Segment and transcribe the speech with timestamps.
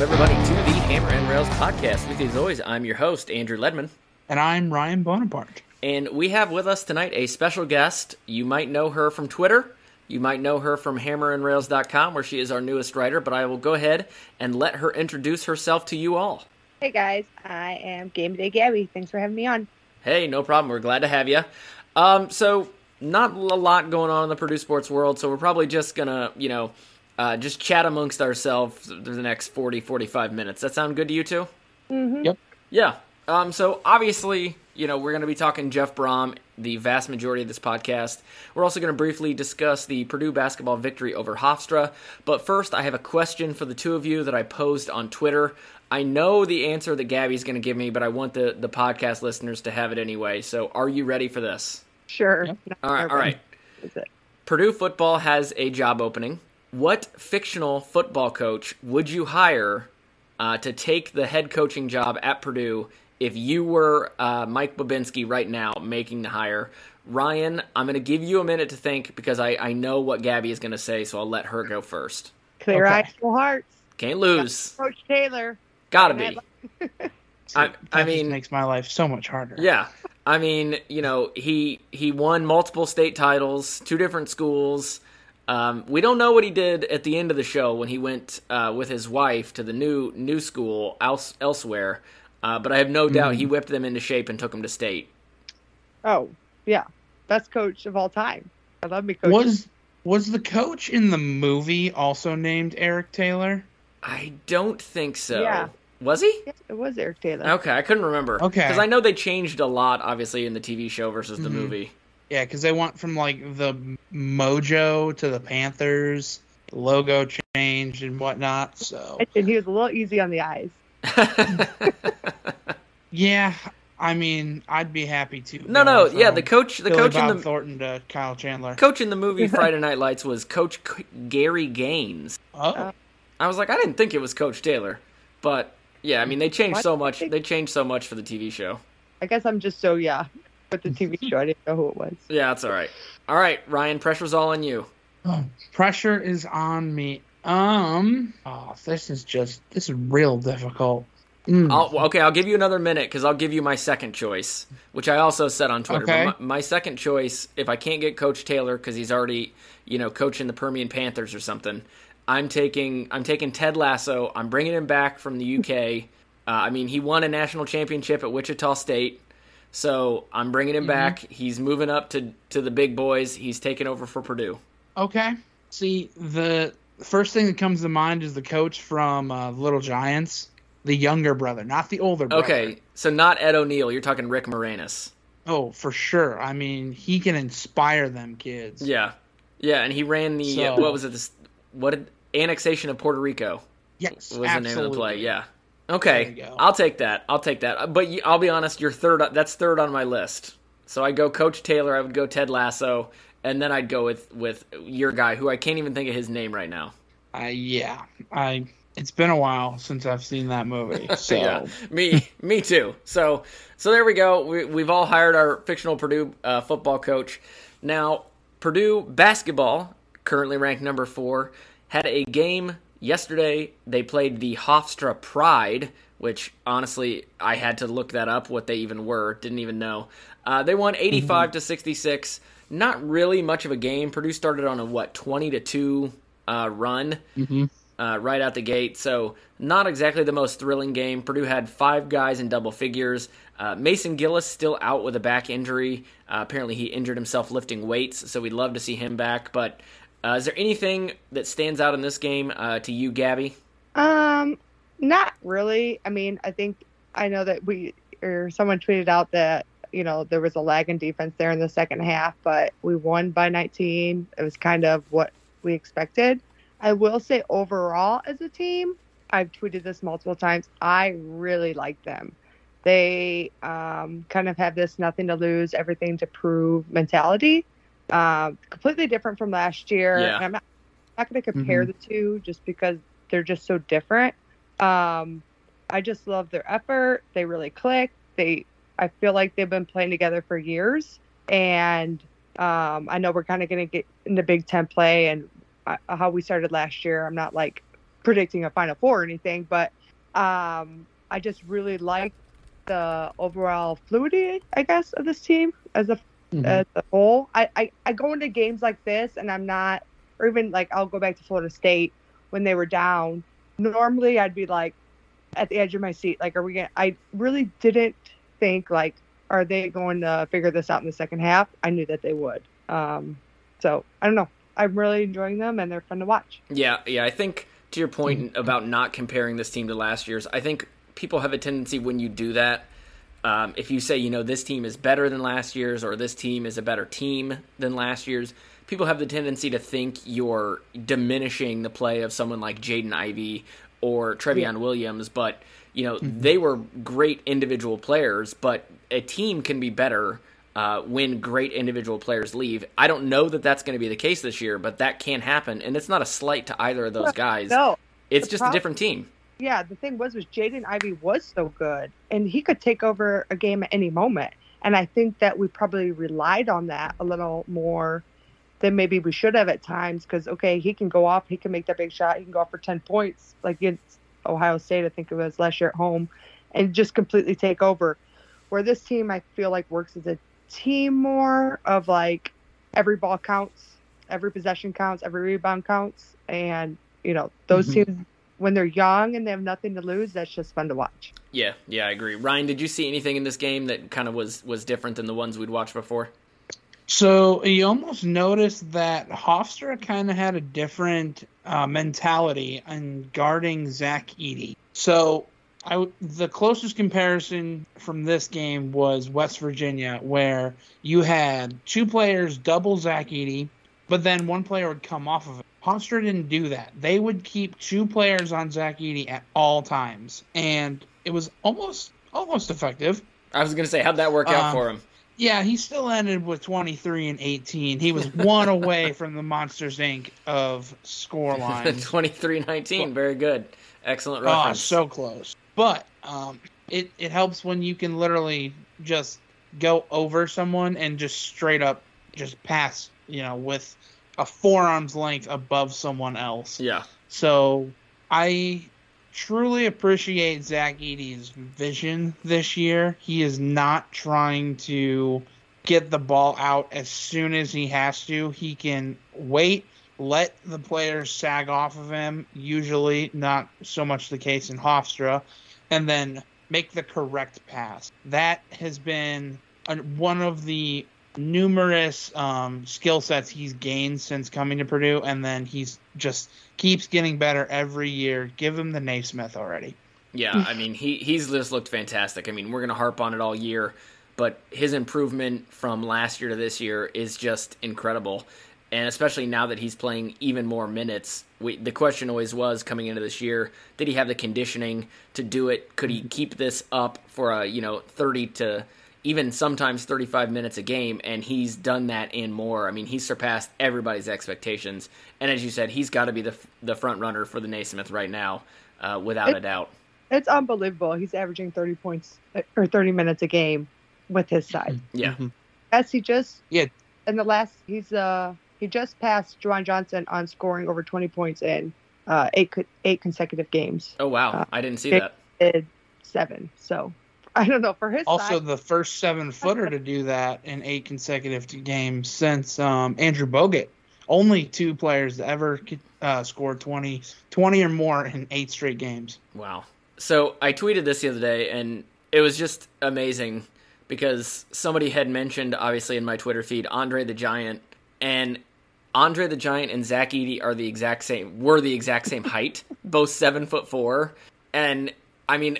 [0.00, 2.08] Welcome, everybody, to the Hammer and Rails podcast.
[2.08, 3.90] With you, as always, I'm your host, Andrew Ledman.
[4.30, 5.60] And I'm Ryan Bonaparte.
[5.82, 8.14] And we have with us tonight a special guest.
[8.24, 9.76] You might know her from Twitter.
[10.08, 13.20] You might know her from hammerandrails.com, where she is our newest writer.
[13.20, 16.44] But I will go ahead and let her introduce herself to you all.
[16.80, 18.88] Hey guys, I am Game Day Gabby.
[18.94, 19.66] Thanks for having me on.
[20.02, 20.70] Hey, no problem.
[20.70, 21.44] We're glad to have you.
[21.94, 22.70] Um, so,
[23.02, 26.08] not a lot going on in the Purdue sports world, so we're probably just going
[26.08, 26.70] to, you know,
[27.20, 30.62] uh, just chat amongst ourselves for the next 40, 45 minutes.
[30.62, 31.46] That sound good to you two?
[31.90, 32.24] Mm-hmm.
[32.24, 32.38] Yep.
[32.70, 32.94] Yeah.
[33.28, 37.42] Um, so obviously, you know, we're going to be talking Jeff Brohm the vast majority
[37.42, 38.22] of this podcast.
[38.54, 41.92] We're also going to briefly discuss the Purdue basketball victory over Hofstra.
[42.24, 45.10] But first, I have a question for the two of you that I posed on
[45.10, 45.54] Twitter.
[45.90, 48.70] I know the answer that Gabby's going to give me, but I want the, the
[48.70, 50.40] podcast listeners to have it anyway.
[50.40, 51.84] So are you ready for this?
[52.06, 52.46] Sure.
[52.46, 52.58] Yep.
[52.82, 53.10] All right.
[53.10, 53.38] All right.
[54.46, 56.40] Purdue football has a job opening.
[56.70, 59.88] What fictional football coach would you hire
[60.38, 62.88] uh, to take the head coaching job at Purdue
[63.18, 66.70] if you were uh, Mike Bobinski right now making the hire?
[67.06, 70.22] Ryan, I'm going to give you a minute to think because I, I know what
[70.22, 72.30] Gabby is going to say, so I'll let her go first.
[72.60, 72.94] Clear Okay.
[72.94, 73.66] eyes, full hearts.
[73.96, 74.70] Can't lose.
[74.76, 75.58] Coach Taylor.
[75.90, 76.38] Gotta be.
[77.56, 79.56] I, That I mean, makes my life so much harder.
[79.58, 79.88] Yeah.
[80.24, 85.00] I mean, you know, he he won multiple state titles, two different schools.
[85.50, 87.98] Um, we don't know what he did at the end of the show when he
[87.98, 92.02] went uh, with his wife to the new new school else, elsewhere.
[92.40, 94.68] Uh, but I have no doubt he whipped them into shape and took them to
[94.68, 95.08] state.
[96.04, 96.30] Oh,
[96.66, 96.84] yeah.
[97.26, 98.48] Best coach of all time.
[98.82, 99.32] I love me coach.
[99.32, 99.68] Was
[100.04, 103.64] was the coach in the movie also named Eric Taylor?
[104.04, 105.42] I don't think so.
[105.42, 105.68] Yeah.
[106.00, 106.32] Was he?
[106.46, 107.46] Yes, it was Eric Taylor.
[107.54, 108.42] Okay, I couldn't remember.
[108.42, 108.62] Okay.
[108.62, 111.54] Because I know they changed a lot, obviously, in the TV show versus the Mhm.
[111.54, 111.92] movie.
[112.30, 113.74] Yeah, because they went from like the
[114.12, 116.40] Mojo to the Panthers,
[116.72, 118.78] logo changed and whatnot.
[118.78, 120.70] So And he was a little easy on the eyes.
[123.10, 123.54] yeah,
[123.98, 125.58] I mean, I'd be happy to.
[125.70, 128.36] no, no, yeah, the um, coach, the Billy coach Bob in the Thornton to Kyle
[128.36, 128.74] Chandler.
[128.76, 132.38] coach in the movie Friday Night Lights was Coach C- Gary Gaines.
[132.54, 132.74] Oh.
[132.76, 132.92] oh,
[133.40, 135.00] I was like, I didn't think it was Coach Taylor,
[135.42, 136.82] but yeah, I mean they changed What?
[136.84, 137.20] so much.
[137.20, 138.78] They changed so much for the TV show.
[139.20, 140.26] I guess I'm just so, yeah.
[140.70, 142.14] With the TV show, I didn't know who it was.
[142.28, 142.90] Yeah, that's all right.
[143.28, 144.86] All right, Ryan, pressure's all on you.
[145.24, 147.22] oh, pressure is on me.
[147.44, 151.04] Um, oh, this is just this is real difficult.
[151.46, 151.70] Mm.
[151.72, 155.08] I'll, okay, I'll give you another minute because I'll give you my second choice, which
[155.08, 156.04] I also said on Twitter.
[156.04, 156.24] Okay.
[156.26, 159.54] But my, my second choice, if I can't get Coach Taylor because he's already,
[159.86, 161.82] you know, coaching the Permian Panthers or something,
[162.28, 164.30] I'm taking I'm taking Ted Lasso.
[164.36, 166.08] I'm bringing him back from the UK.
[166.46, 169.20] Uh, I mean, he won a national championship at Wichita State,
[169.72, 170.88] So I'm bringing him Mhm.
[170.88, 171.18] back.
[171.30, 173.34] He's moving up to to the big boys.
[173.34, 174.58] He's taking over for Purdue.
[174.96, 175.34] Okay.
[175.70, 180.48] See, the first thing that comes to mind is the coach from uh, Little Giants,
[180.84, 182.42] the younger brother, not the older brother.
[182.42, 183.92] Okay, so not Ed O'Neill.
[183.92, 185.10] You're talking Rick Moranis.
[185.46, 186.40] Oh, for sure.
[186.40, 188.82] I mean, he can inspire them kids.
[188.82, 189.12] Yeah,
[189.60, 191.12] yeah, and he ran the So- uh, what was it?
[191.12, 191.30] This
[191.72, 193.62] what did, annexation of Puerto Rico
[193.98, 195.12] Yes, was the name of the play.
[195.14, 195.22] absolutely.
[195.24, 195.44] Yeah.
[195.90, 196.48] Okay.
[196.56, 197.24] I'll take that.
[197.28, 197.92] I'll take that.
[197.92, 199.22] But I'll be honest, you're third.
[199.32, 200.56] That's third on my list.
[200.86, 201.96] So I go Coach Taylor.
[201.96, 203.10] I would go Ted Lasso,
[203.44, 206.28] and then I'd go with with your guy, who I can't even think of his
[206.28, 206.92] name right now.
[207.34, 208.02] Uh, yeah,
[208.32, 208.66] I.
[208.96, 212.94] It's been a while since I've seen that movie, so yeah, me, me too.
[213.04, 213.44] So,
[213.76, 214.44] so there we go.
[214.44, 217.40] We, we've all hired our fictional Purdue uh, football coach.
[217.82, 218.24] Now,
[218.58, 219.94] Purdue basketball,
[220.24, 221.52] currently ranked number four,
[221.86, 223.72] had a game yesterday.
[223.86, 228.76] They played the Hofstra Pride, which honestly I had to look that up what they
[228.76, 229.34] even were.
[229.34, 230.08] Didn't even know.
[230.46, 232.40] Uh, they won 85 to 66.
[232.70, 234.10] Not really much of a game.
[234.10, 236.12] Purdue started on a what 20 to two
[236.46, 237.18] uh, run
[237.98, 238.96] uh, right out the gate.
[238.96, 241.22] So not exactly the most thrilling game.
[241.22, 243.28] Purdue had five guys in double figures.
[243.58, 246.04] Uh, Mason Gillis still out with a back injury.
[246.26, 249.52] Uh, apparently he injured himself lifting weights, so we'd love to see him back.
[249.52, 249.80] But
[250.24, 253.56] uh, is there anything that stands out in this game uh, to you, Gabby?
[253.94, 254.58] Um,
[254.98, 256.00] not really.
[256.04, 256.76] I mean, I think
[257.14, 260.88] I know that we or someone tweeted out that you know there was a lag
[260.88, 264.26] in defense there in the second half, but we won by 19.
[264.36, 265.32] It was kind of what
[265.62, 266.40] we expected.
[266.80, 268.96] I will say overall as a team,
[269.30, 270.68] I've tweeted this multiple times.
[270.80, 272.34] I really like them.
[272.82, 277.66] They um, kind of have this nothing to lose, everything to prove mentality.
[278.10, 280.18] Um, completely different from last year.
[280.18, 280.36] Yeah.
[280.36, 280.62] And I'm not,
[281.16, 282.98] not going to compare the two just because
[283.30, 284.34] they're just so different.
[284.80, 285.42] Um,
[285.88, 287.22] I just love their effort.
[287.34, 288.10] They really click.
[288.36, 288.64] They,
[288.98, 291.18] I feel like they've been playing together for years,
[291.48, 292.22] and
[292.58, 295.48] um, I know we're kind of going to get into Big Ten play and
[295.86, 297.26] uh, how we started last year.
[297.26, 297.82] I'm not like
[298.22, 299.92] predicting a Final Four or anything, but
[300.34, 302.32] um, I just really like
[302.86, 306.18] the overall fluidity, I guess, of this team as a
[306.52, 307.48] as a whole.
[307.54, 310.04] I, I I go into games like this, and I'm not,
[310.38, 312.12] or even like I'll go back to Florida State
[312.50, 313.42] when they were down.
[313.78, 314.94] Normally, I'd be like
[315.54, 316.90] at the edge of my seat, like, are we gonna?
[316.96, 318.16] I really didn't
[318.58, 319.14] think like,
[319.48, 321.68] are they going to figure this out in the second half?
[321.82, 322.62] I knew that they would.
[322.88, 323.38] Um,
[323.80, 324.48] so I don't know.
[324.76, 326.60] I'm really enjoying them, and they're fun to watch.
[326.70, 327.24] Yeah, yeah.
[327.24, 330.88] I think to your point about not comparing this team to last year's, I think
[331.14, 332.84] people have a tendency when you do that.
[333.42, 336.34] Um, if you say, you know, this team is better than last year's or this
[336.34, 338.52] team is a better team than last year's,
[338.86, 343.64] people have the tendency to think you're diminishing the play of someone like Jaden Ivey
[344.00, 345.28] or Trevion Williams.
[345.30, 345.62] But,
[345.94, 350.40] you know, they were great individual players, but a team can be better
[350.76, 352.84] uh, when great individual players leave.
[352.96, 355.40] I don't know that that's going to be the case this year, but that can
[355.40, 355.82] happen.
[355.82, 357.70] And it's not a slight to either of those guys.
[357.70, 357.96] No,
[358.30, 359.28] It's just a different team.
[359.60, 363.46] Yeah, the thing was, was Jaden Ivey was so good, and he could take over
[363.50, 364.54] a game at any moment.
[364.82, 368.24] And I think that we probably relied on that a little more
[368.80, 370.24] than maybe we should have at times.
[370.26, 372.60] Because okay, he can go off, he can make that big shot, he can go
[372.60, 375.96] off for ten points, like against Ohio State, I think it was last year at
[375.96, 376.28] home,
[376.74, 378.18] and just completely take over.
[378.70, 380.38] Where this team, I feel like works as a
[380.70, 382.52] team more of like
[382.94, 383.98] every ball counts,
[384.28, 387.92] every possession counts, every rebound counts, and you know those Mhm.
[387.92, 388.26] teams
[388.60, 391.32] when they're young and they have nothing to lose, that's just fun to watch.
[391.50, 392.36] Yeah, yeah, I agree.
[392.36, 395.26] Ryan, did you see anything in this game that kind of was was different than
[395.26, 396.28] the ones we'd watched before?
[397.06, 403.90] So you almost noticed that Hofstra kind of had a different uh, mentality in guarding
[403.90, 404.76] Zach Edey.
[404.92, 405.46] So
[405.84, 412.06] I w- the closest comparison from this game was West Virginia, where you had two
[412.06, 413.68] players double Zach Edey,
[414.08, 415.66] but then one player would come off of it.
[415.84, 416.92] Hofstra didn't do that.
[417.00, 422.12] They would keep two players on Zach Edey at all times, and it was almost
[422.32, 423.22] almost effective.
[423.52, 425.00] I was going to say, how'd that work out Um, for him?
[425.36, 427.98] Yeah, he still ended with 23 and 18.
[427.98, 430.30] He was one away from the Monsters Inc.
[430.46, 431.84] of scoreline.
[431.94, 433.64] 23-19, very good.
[434.04, 434.80] Excellent Oh, reference.
[434.80, 435.56] so close.
[435.74, 436.60] But um,
[436.90, 439.40] it, it helps when you can literally just
[439.78, 442.02] go over someone and just straight up
[442.36, 443.96] just pass, you know, with
[444.40, 446.80] a forearm's length above someone else.
[446.80, 447.02] Yeah.
[447.28, 447.90] So
[448.30, 448.86] I
[449.34, 453.16] truly appreciate Zach Edey's vision this year.
[453.20, 455.42] He is not trying to
[455.84, 458.50] get the ball out as soon as he has to.
[458.50, 459.84] He can wait,
[460.18, 465.42] let the players sag off of him, usually not so much the case in Hofstra,
[465.90, 468.10] and then make the correct pass.
[468.24, 469.58] That has been
[470.16, 471.04] one of the
[471.40, 477.06] numerous um, skill sets he's gained since coming to Purdue, and then he's just keeps
[477.06, 478.50] getting better every year.
[478.56, 479.94] Give him the Naismith already.
[480.32, 482.48] Yeah, I mean he he's just looked fantastic.
[482.48, 483.94] I mean we're gonna harp on it all year,
[484.36, 488.46] but his improvement from last year to this year is just incredible,
[488.92, 491.44] and especially now that he's playing even more minutes.
[491.60, 495.42] We, the question always was coming into this year: Did he have the conditioning to
[495.42, 495.96] do it?
[495.96, 498.86] Could he keep this up for a you know thirty to
[499.24, 502.88] even sometimes 35 minutes a game, and he's done that and more.
[502.88, 505.08] I mean, he's surpassed everybody's expectations,
[505.40, 508.10] and as you said, he's got to be the the front runner for the Naismith
[508.10, 508.62] right now,
[509.00, 509.90] uh, without It- a doubt.
[510.32, 511.14] It's unbelievable.
[511.14, 513.88] He's averaging 30 points uh, or 30 minutes a game
[514.28, 515.00] with his side.
[515.12, 515.34] Yeah,
[515.92, 516.84] Yes, he just Yeah.
[517.26, 521.62] in the last he's uh he just passed Juwan Johnson on scoring over 20 points
[521.62, 521.92] in
[522.28, 522.72] uh eight
[523.04, 524.14] eight consecutive games.
[524.20, 525.34] Oh wow, Uh, I didn't see that.
[525.58, 525.84] Did
[526.22, 526.70] seven.
[526.78, 527.12] So
[527.56, 528.66] I don't know for his Also, side.
[528.66, 533.88] the first seven footer to do that in eight consecutive games since um, Andrew Bogut.
[534.28, 535.80] Only two players to ever
[536.22, 539.38] uh, scored 20, 20 or more in eight straight games.
[539.54, 539.84] Wow.
[540.18, 543.66] So I tweeted this the other day, and it was just amazing
[544.06, 547.82] because somebody had mentioned, obviously, in my Twitter feed, Andre the Giant,
[548.20, 548.58] and
[549.14, 551.60] Andre the Giant and Zach Edey are the exact same.
[551.60, 554.34] Were the exact same height, both seven foot four,
[554.72, 555.12] and
[555.48, 555.78] I mean,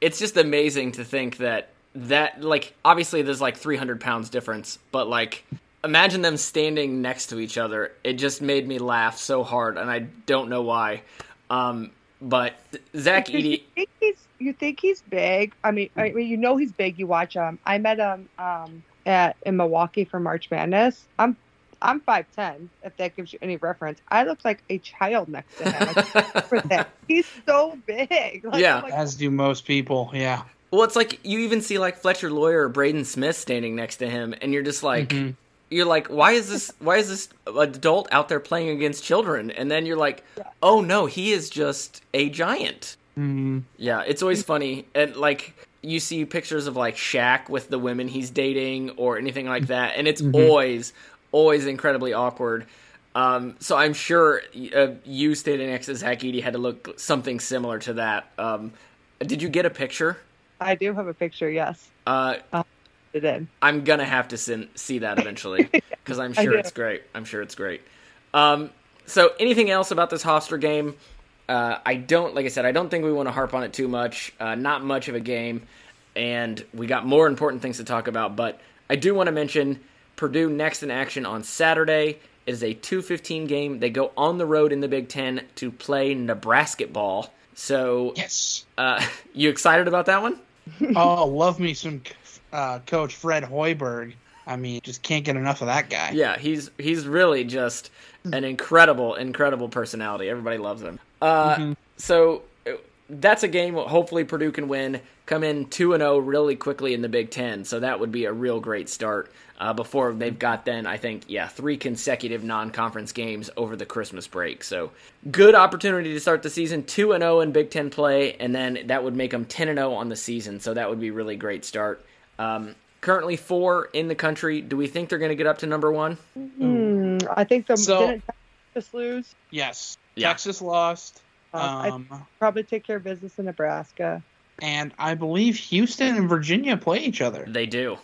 [0.00, 5.08] it's just amazing to think that that like obviously there's like 300 pounds difference, but
[5.08, 5.44] like
[5.84, 7.92] imagine them standing next to each other.
[8.04, 11.02] It just made me laugh so hard, and I don't know why.
[11.48, 12.54] Um, but
[12.96, 15.54] Zach Because you think he's you think he's big.
[15.64, 16.98] I mean, I mean, you know he's big.
[16.98, 17.58] You watch him.
[17.64, 21.06] I met him um, at in Milwaukee for March Madness.
[21.18, 21.36] I'm
[21.82, 22.70] I'm five ten.
[22.82, 26.42] If that gives you any reference, I look like a child next to him.
[26.42, 28.44] for that, he's so big.
[28.44, 28.80] Like, Yeah.
[28.80, 30.44] Like, As do most people, yeah.
[30.70, 34.08] Well, it's like you even see like Fletcher Loyer or Braden Smith standing next to
[34.08, 35.30] him, and you're just like, mm-hmm.
[35.70, 36.72] you're like, why is this?
[36.80, 39.50] Why is this adult out there playing against children?
[39.50, 40.24] And then you're like,
[40.62, 42.96] oh no, he is just a giant.
[43.18, 43.60] Mm-hmm.
[43.78, 48.08] Yeah, it's always funny, and like you see pictures of like Shaq with the women
[48.08, 49.72] he's dating or anything like mm-hmm.
[49.72, 50.34] that, and it's mm-hmm.
[50.34, 50.92] always,
[51.36, 52.64] always incredibly awkward.
[53.14, 54.40] Um, so I'm sure
[54.74, 58.30] uh, you standing next to Zach Edey had to look something similar to that.
[58.38, 58.72] Um,
[59.20, 60.16] did you get a picture?
[60.60, 61.50] I do have a picture.
[61.50, 62.36] Yes, Uh,
[63.12, 63.46] it did.
[63.60, 67.02] I'm gonna have to sin- see that eventually because I'm sure it's great.
[67.14, 67.82] I'm sure it's great.
[68.32, 68.70] Um,
[69.04, 70.94] so anything else about this Hofstra game?
[71.48, 73.72] Uh, I don't, like I said, I don't think we want to harp on it
[73.74, 74.32] too much.
[74.40, 75.62] Uh, not much of a game,
[76.16, 78.36] and we got more important things to talk about.
[78.36, 79.80] But I do want to mention
[80.16, 82.18] Purdue next in action on Saturday.
[82.46, 83.80] It is a 2:15 game.
[83.80, 87.32] They go on the road in the Big Ten to play Nebraska ball.
[87.54, 88.64] So, Yes.
[88.78, 89.04] uh,
[89.34, 90.38] you excited about that one?
[90.96, 92.02] oh, love me some
[92.52, 94.14] uh, Coach Fred Hoiberg.
[94.46, 96.10] I mean, just can't get enough of that guy.
[96.12, 97.90] Yeah, he's he's really just
[98.24, 100.28] an incredible, incredible personality.
[100.28, 101.00] Everybody loves him.
[101.20, 102.40] Uh, So uh,
[103.08, 103.74] that's a game.
[103.74, 105.00] Hopefully, Purdue can win.
[105.26, 107.64] Come in two and zero really quickly in the Big Ten.
[107.64, 109.32] So that would be a real great start.
[109.58, 114.26] Uh, before they've got then, I think, yeah, three consecutive non-conference games over the Christmas
[114.26, 114.62] break.
[114.62, 114.90] So
[115.30, 118.80] good opportunity to start the season two and zero in Big Ten play, and then
[118.88, 120.60] that would make them ten and zero on the season.
[120.60, 122.04] So that would be a really great start.
[122.38, 124.60] Um, currently four in the country.
[124.60, 126.18] Do we think they're going to get up to number one?
[126.34, 128.24] Hmm, I think the So- didn't
[128.74, 129.34] Texas lose.
[129.50, 129.96] Yes.
[130.16, 130.28] Yeah.
[130.28, 131.22] Texas lost.
[131.58, 134.22] Um, I Um, probably take care of business in Nebraska.
[134.60, 137.44] and I believe Houston and Virginia play each other.
[137.46, 137.98] They do.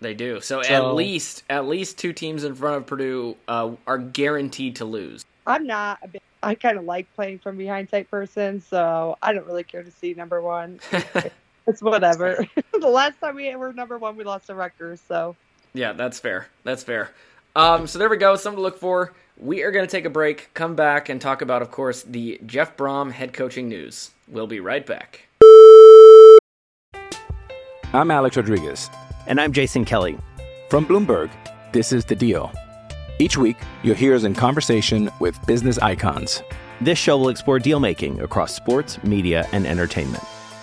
[0.00, 0.40] They do.
[0.40, 4.84] So, at least at least two teams in front of Purdue uh, are guaranteed to
[4.84, 5.24] lose.
[5.46, 5.98] I'm not.
[6.02, 9.64] A big, I kind of like playing from behind type person, so I don't really
[9.64, 10.80] care to see number one.
[11.66, 12.46] it's whatever.
[12.72, 15.34] the last time we were number one, we lost to Rutgers, so
[15.72, 16.46] yeah, that's fair.
[16.64, 17.10] That's fair.
[17.54, 18.36] Um, so there we go.
[18.36, 19.14] Something to look for.
[19.38, 22.40] We are going to take a break, come back, and talk about, of course, the
[22.46, 24.12] Jeff Brohm head coaching news.
[24.28, 25.28] We'll be right back.
[27.92, 28.88] I'm Alex Rodriguez.
[29.26, 30.16] And I'm Jason Kelly.
[30.70, 31.30] From Bloomberg,
[31.72, 32.50] this is The Deal.
[33.18, 36.42] Each week, you'll hear us in conversation with business icons.
[36.80, 40.24] This show will explore deal making across sports, media, and entertainment.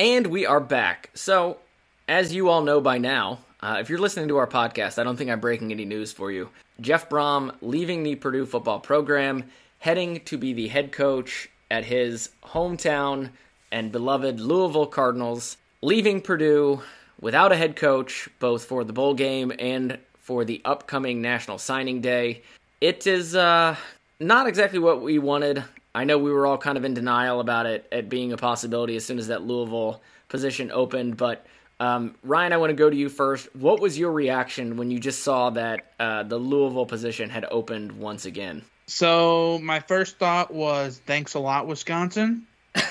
[0.00, 1.10] And we are back.
[1.12, 1.58] So,
[2.08, 5.14] as you all know by now, uh, if you're listening to our podcast, I don't
[5.18, 6.48] think I'm breaking any news for you.
[6.80, 9.44] Jeff Brohm leaving the Purdue football program,
[9.78, 13.28] heading to be the head coach at his hometown
[13.70, 16.80] and beloved Louisville Cardinals, leaving Purdue
[17.20, 22.00] without a head coach, both for the bowl game and for the upcoming National Signing
[22.00, 22.40] Day.
[22.80, 23.76] It is uh,
[24.18, 25.62] not exactly what we wanted.
[25.94, 28.96] I know we were all kind of in denial about it, it being a possibility
[28.96, 31.44] as soon as that Louisville position opened, but
[31.80, 33.48] um, Ryan, I want to go to you first.
[33.56, 37.92] What was your reaction when you just saw that uh, the Louisville position had opened
[37.92, 38.62] once again?
[38.86, 42.46] So my first thought was, thanks a lot, Wisconsin,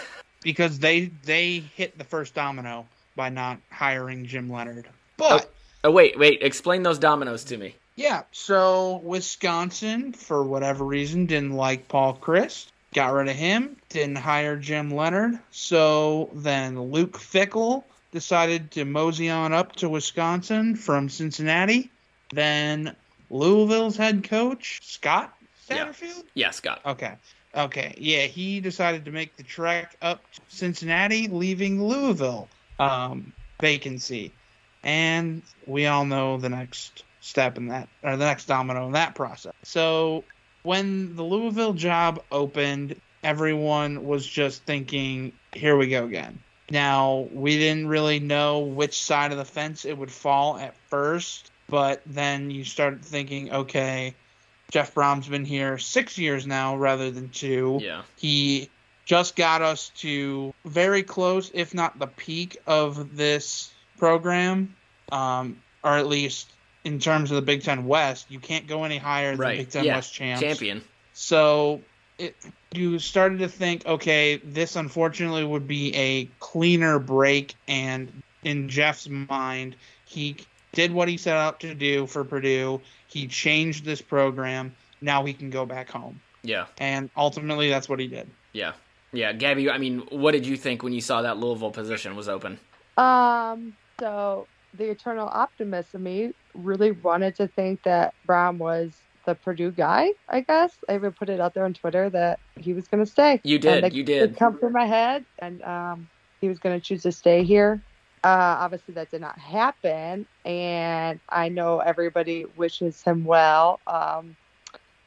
[0.42, 4.88] because they they hit the first domino by not hiring Jim Leonhard.
[5.18, 7.76] But oh, oh wait, wait, explain those dominoes to me.
[7.96, 14.18] Yeah, so Wisconsin, for whatever reason, didn't like Paul Chryst got rid of him, didn't
[14.18, 15.40] hire Jim Leonhard.
[15.52, 21.92] So then Luke Fickell decided to mosey on up to Wisconsin from Cincinnati.
[22.32, 22.96] Then
[23.30, 25.34] Louisville's head coach, Scott
[25.70, 26.24] Satterfield?
[26.34, 26.82] Yeah, yeah Scott.
[26.86, 27.14] Okay.
[27.56, 27.96] Okay.
[27.98, 32.48] Yeah, he decided to make the trek up to Cincinnati, leaving Louisville
[32.80, 34.34] um, vacancy.
[34.84, 39.16] And we all know the next step in that, or the next domino in that
[39.16, 39.54] process.
[39.64, 40.24] So
[40.64, 46.40] when the Louisville job opened, everyone was just thinking, here we go again.
[46.72, 51.52] Now, we didn't really know which side of the fence it would fall at first,
[51.68, 54.14] but then you start thinking, okay,
[54.72, 57.80] Jeff Brohm's been here six years now rather than two.
[57.82, 58.04] Yeah.
[58.18, 58.70] He
[59.06, 64.76] just got us to very close, if not the peak of this program,
[65.12, 66.52] um, or at least
[66.84, 69.58] in terms of the Big Ten West, you can't go any higher than right.
[69.58, 69.96] Big Ten yeah.
[69.96, 70.42] West champs.
[70.42, 70.82] Champion.
[71.14, 71.82] So
[72.18, 72.36] it,
[72.74, 78.12] you started to think, okay, this unfortunately would be a cleaner break, and
[78.44, 80.38] in Jeff's mind, he
[80.74, 82.82] did what he set out to do for Purdue.
[83.08, 84.76] He changed this program.
[85.02, 86.22] Now he can go back home.
[86.44, 86.66] Yeah.
[86.78, 88.30] And ultimately, that's what he did.
[88.54, 88.74] Yeah.
[89.12, 89.70] Yeah, Gabby.
[89.70, 92.60] I mean, what did you think when you saw that Louisville position was open?
[92.98, 93.76] Um.
[94.00, 98.94] So the eternal optimist in me really wanted to think that Brohm was
[99.26, 100.12] the Purdue guy.
[100.28, 103.10] I guess I even put it out there on Twitter that he was going to
[103.10, 103.40] stay.
[103.44, 103.94] You did.
[103.94, 104.32] You did.
[104.32, 106.10] It come through my head, and um,
[106.42, 107.82] he was going to choose to stay here.
[108.24, 113.80] Uh, obviously, that did not happen, and I know everybody wishes him well.
[113.88, 114.36] Um,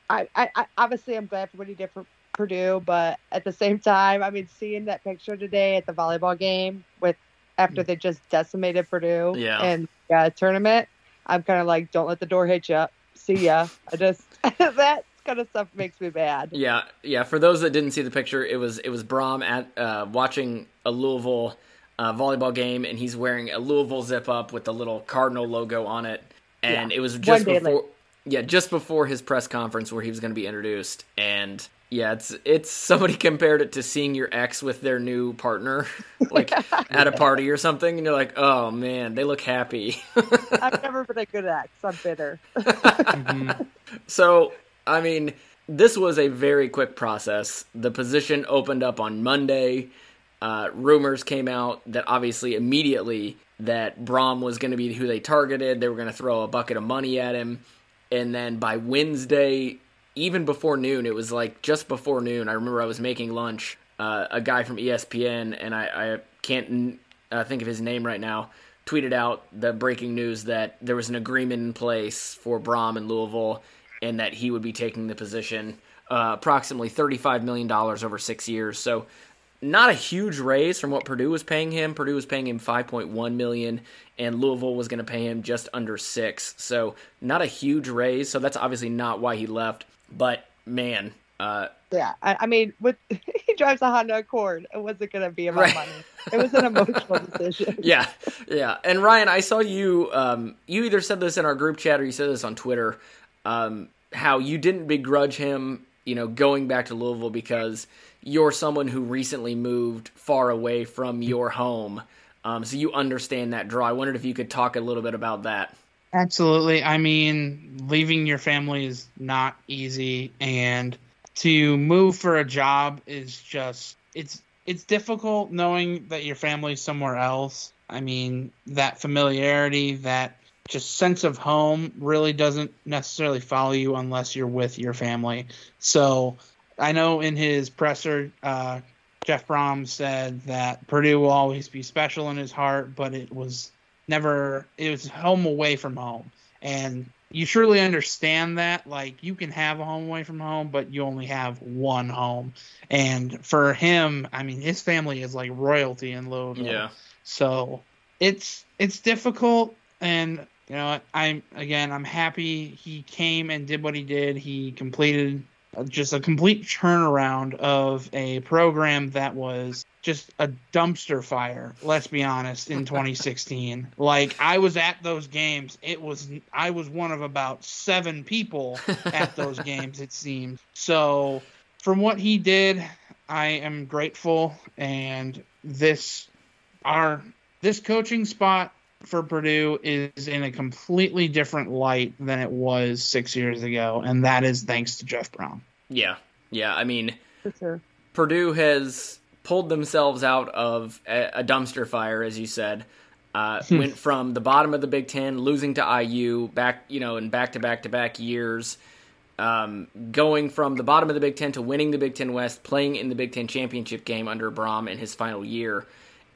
[0.09, 3.53] I, I, I obviously I'm glad for what he did for Purdue, but at the
[3.53, 7.17] same time, I mean, seeing that picture today at the volleyball game with
[7.59, 9.61] after they just decimated Purdue yeah.
[9.61, 10.89] and yeah, tournament,
[11.27, 12.87] I'm kind of like, don't let the door hit you.
[13.15, 13.69] See ya.
[13.93, 14.23] I just
[14.59, 16.51] that kind of stuff makes me mad.
[16.53, 17.23] Yeah, yeah.
[17.23, 20.67] For those that didn't see the picture, it was it was Brohm at uh, watching
[20.85, 21.57] a Louisville
[21.99, 25.87] uh, volleyball game, and he's wearing a Louisville zip up with the little Cardinal logo
[25.87, 26.23] on it,
[26.63, 26.97] and yeah.
[26.97, 27.85] it was just before.
[28.25, 32.13] Yeah, just before his press conference where he was going to be introduced, and yeah,
[32.13, 35.87] it's it's somebody compared it to seeing your ex with their new partner,
[36.31, 36.51] like
[36.91, 40.03] at a party or something, and you're like, oh man, they look happy.
[40.17, 41.69] I've never been a good ex.
[41.85, 42.41] I'm bitter.
[42.57, 43.63] mm-hmm.
[44.07, 44.55] So,
[44.87, 45.35] I mean,
[45.69, 47.67] this was a very quick process.
[47.75, 49.89] The position opened up on Monday.
[50.41, 55.21] Uh, rumors came out that obviously immediately that Brohm was going to be who they
[55.21, 55.81] targeted.
[55.81, 57.61] They were going to throw a bucket of money at him,
[58.11, 59.79] and then by Wednesday
[60.15, 62.49] even before noon, it was like just before noon.
[62.49, 63.79] I remember I was making lunch.
[63.99, 66.99] Uh, a guy from ESPN, and I, I can't
[67.31, 68.51] uh, think of his name right now,
[68.85, 73.07] tweeted out the breaking news that there was an agreement in place for Brohm in
[73.07, 73.63] Louisville,
[74.01, 75.79] and that he would be taking the position,
[76.11, 78.79] uh, approximately thirty-five million dollars over six years.
[78.79, 79.07] So,
[79.61, 81.95] not a huge raise from what Purdue was paying him.
[81.95, 83.83] Purdue was paying him five point one million,
[84.19, 86.55] and Louisville was going to pay him just under six.
[86.59, 88.31] So, not a huge raise.
[88.31, 89.85] So that's obviously not why he left.
[90.17, 95.13] But man, uh, yeah, I, I, mean, with he drives a Honda Accord, it wasn't
[95.13, 95.75] going to be about right.
[95.75, 95.91] money.
[96.33, 97.79] It was an emotional decision.
[97.83, 98.09] yeah,
[98.49, 98.77] yeah.
[98.85, 100.09] And Ryan, I saw you.
[100.13, 102.99] Um, you either said this in our group chat or you said this on Twitter.
[103.45, 107.87] Um, how you didn't begrudge him, you know, going back to Louisville because
[108.23, 112.03] you're someone who recently moved far away from your home,
[112.45, 113.87] um, so you understand that draw.
[113.87, 115.75] I wondered if you could talk a little bit about that.
[116.13, 116.83] Absolutely.
[116.85, 120.97] I mean, leaving your family is not easy, and
[121.37, 127.17] to move for a job is just it's it's difficult knowing that your family's somewhere
[127.17, 127.73] else.
[127.89, 130.37] I mean, that familiarity, that
[130.69, 135.47] just sense of home really doesn't necessarily follow you unless you're with your family.
[135.79, 136.37] So
[136.79, 138.81] I know in his presser, uh,
[139.25, 143.73] Jeff Brohm said that Purdue will always be special in his heart, but it was
[144.09, 146.31] never, it was home away from home.
[146.61, 148.87] And you surely understand that.
[148.87, 152.55] Like, you can have a home away from home, but you only have one home.
[152.91, 156.67] And for him, I mean, his family is like royalty in Louisville.
[156.67, 156.89] Yeah.
[157.25, 157.83] So
[158.21, 163.95] it's it's difficult, and you know, I'm again, I'm happy he came and did what
[163.95, 164.37] he did.
[164.37, 165.45] He completed
[165.89, 172.23] just a complete turnaround of a program that was just a dumpster fire let's be
[172.23, 175.79] honest in 2016 like i was at those games.
[175.83, 180.59] It was i was one of about seven people at those games it seemed.
[180.75, 181.43] So
[181.79, 182.83] from what he did
[183.29, 184.55] i am grateful.
[184.77, 186.29] And this
[186.85, 187.23] our
[187.61, 188.73] this coaching spot
[189.05, 194.25] for Purdue is in a completely different light than it was six years ago, and
[194.25, 195.61] that is thanks to Jeff Brohm.
[195.89, 196.17] Yeah,
[196.51, 196.75] yeah.
[196.75, 197.17] I mean,
[197.59, 197.81] sure.
[198.15, 202.85] Purdue has pulled themselves out of a, a dumpster fire, as you said.
[203.35, 207.17] Uh, went from the bottom of the Big Ten, losing to IU back, you know,
[207.17, 208.77] in back to back to back years.
[209.39, 212.63] Um, going from the bottom of the Big Ten to winning the Big Ten West,
[212.63, 215.87] playing in the Big Ten championship game under Brohm in his final year,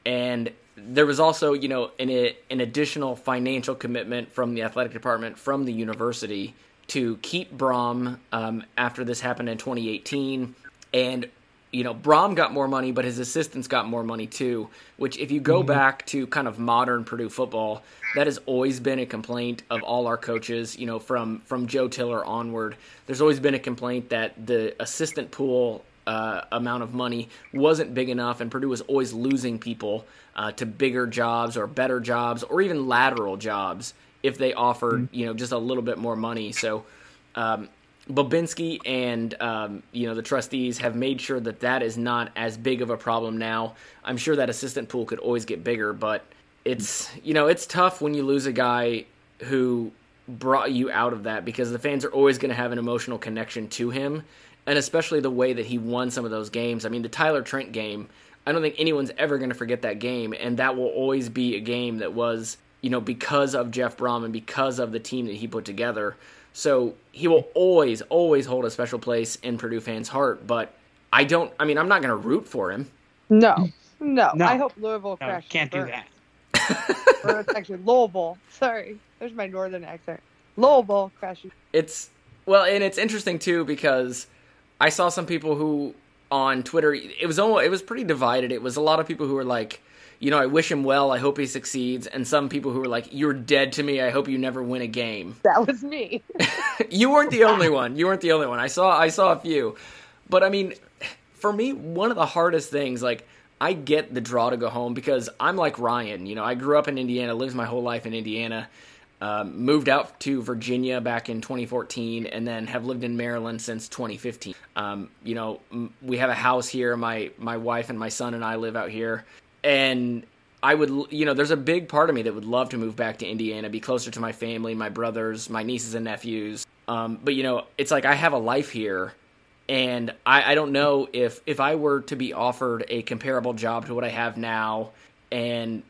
[0.07, 2.11] and there was also, you know, an
[2.51, 6.55] an additional financial commitment from the athletic department from the university
[6.89, 10.55] to keep Brohm um, after this happened in 2018,
[10.93, 11.29] and
[11.73, 14.69] you know, Brohm got more money, but his assistants got more money too.
[14.97, 15.67] Which, if you go mm-hmm.
[15.67, 17.83] back to kind of modern Purdue football,
[18.15, 20.77] that has always been a complaint of all our coaches.
[20.79, 25.31] You know, from from Joe Tiller onward, there's always been a complaint that the assistant
[25.31, 30.53] pool uh, amount of money wasn't big enough, and Purdue was always losing people uh,
[30.53, 35.15] to bigger jobs or better jobs or even lateral jobs if they offered mm-hmm.
[35.15, 36.53] you know just a little bit more money.
[36.53, 36.85] So
[37.35, 37.69] um,
[38.11, 42.57] Bobinski and um, you know the trustees have made sure that that is not as
[42.57, 43.75] big of a problem now.
[44.05, 46.25] I'm sure that assistant pool could always get bigger, but
[46.65, 49.07] it's you know it's tough when you lose a guy
[49.41, 49.91] who
[50.29, 53.19] brought you out of that because the fans are always going to have an emotional
[53.19, 54.25] connection to him,
[54.67, 56.85] and especially the way that he won some of those games.
[56.85, 58.09] I mean, the Tyler Trent game.
[58.47, 61.57] I don't think anyone's ever going to forget that game, and that will always be
[61.57, 65.27] a game that was you know because of Jeff Brohm and because of the team
[65.27, 66.17] that he put together.
[66.53, 70.47] So he will always, always hold a special place in Purdue fans' heart.
[70.47, 70.73] But
[71.13, 71.53] I don't.
[71.59, 72.89] I mean, I'm not going to root for him.
[73.29, 73.69] No,
[74.01, 74.31] no.
[74.35, 74.45] No.
[74.47, 75.51] I hope Louisville No, crashes.
[75.51, 77.21] can't do and that.
[77.25, 78.39] or it's actually Louisville.
[78.51, 80.21] Sorry, there's my northern accent.
[80.57, 81.51] Louisville crashes.
[81.73, 82.11] It's
[82.47, 84.27] well, and it's interesting too because
[84.81, 85.95] I saw some people who
[86.31, 86.93] on Twitter.
[86.95, 88.53] It was almost, it was pretty divided.
[88.53, 89.81] It was a lot of people who were like,
[90.19, 91.11] you know, I wish him well.
[91.11, 92.07] I hope he succeeds.
[92.07, 94.01] And some people who were like, you're dead to me.
[94.01, 95.37] I hope you never win a game.
[95.43, 96.23] That was me.
[96.91, 97.97] you weren't the only one.
[97.97, 98.59] You weren't the only one.
[98.59, 99.77] I saw I saw a few.
[100.29, 100.75] But I mean,
[101.35, 103.27] for me, one of the hardest things, like
[103.61, 106.27] I get the draw to go home because I'm like Ryan.
[106.27, 108.69] You know, I grew up in Indiana, lived my whole life in Indiana,
[109.21, 113.89] um, moved out to Virginia back in 2014, and then have lived in Maryland since
[113.89, 114.55] 2015.
[114.77, 116.97] Um, you know, m- we have a house here.
[116.97, 119.25] My my wife and my son and I live out here,
[119.65, 120.25] and
[120.63, 122.97] I would, you know, there's a big part of me that would love to move
[122.97, 126.67] back to Indiana, be closer to my family, my brothers, my nieces and nephews.
[126.89, 129.15] Um, but you know, it's like I have a life here,
[129.69, 133.87] and I, I don't know if if I were to be offered a comparable job
[133.87, 134.91] to what I have now,
[135.31, 135.83] and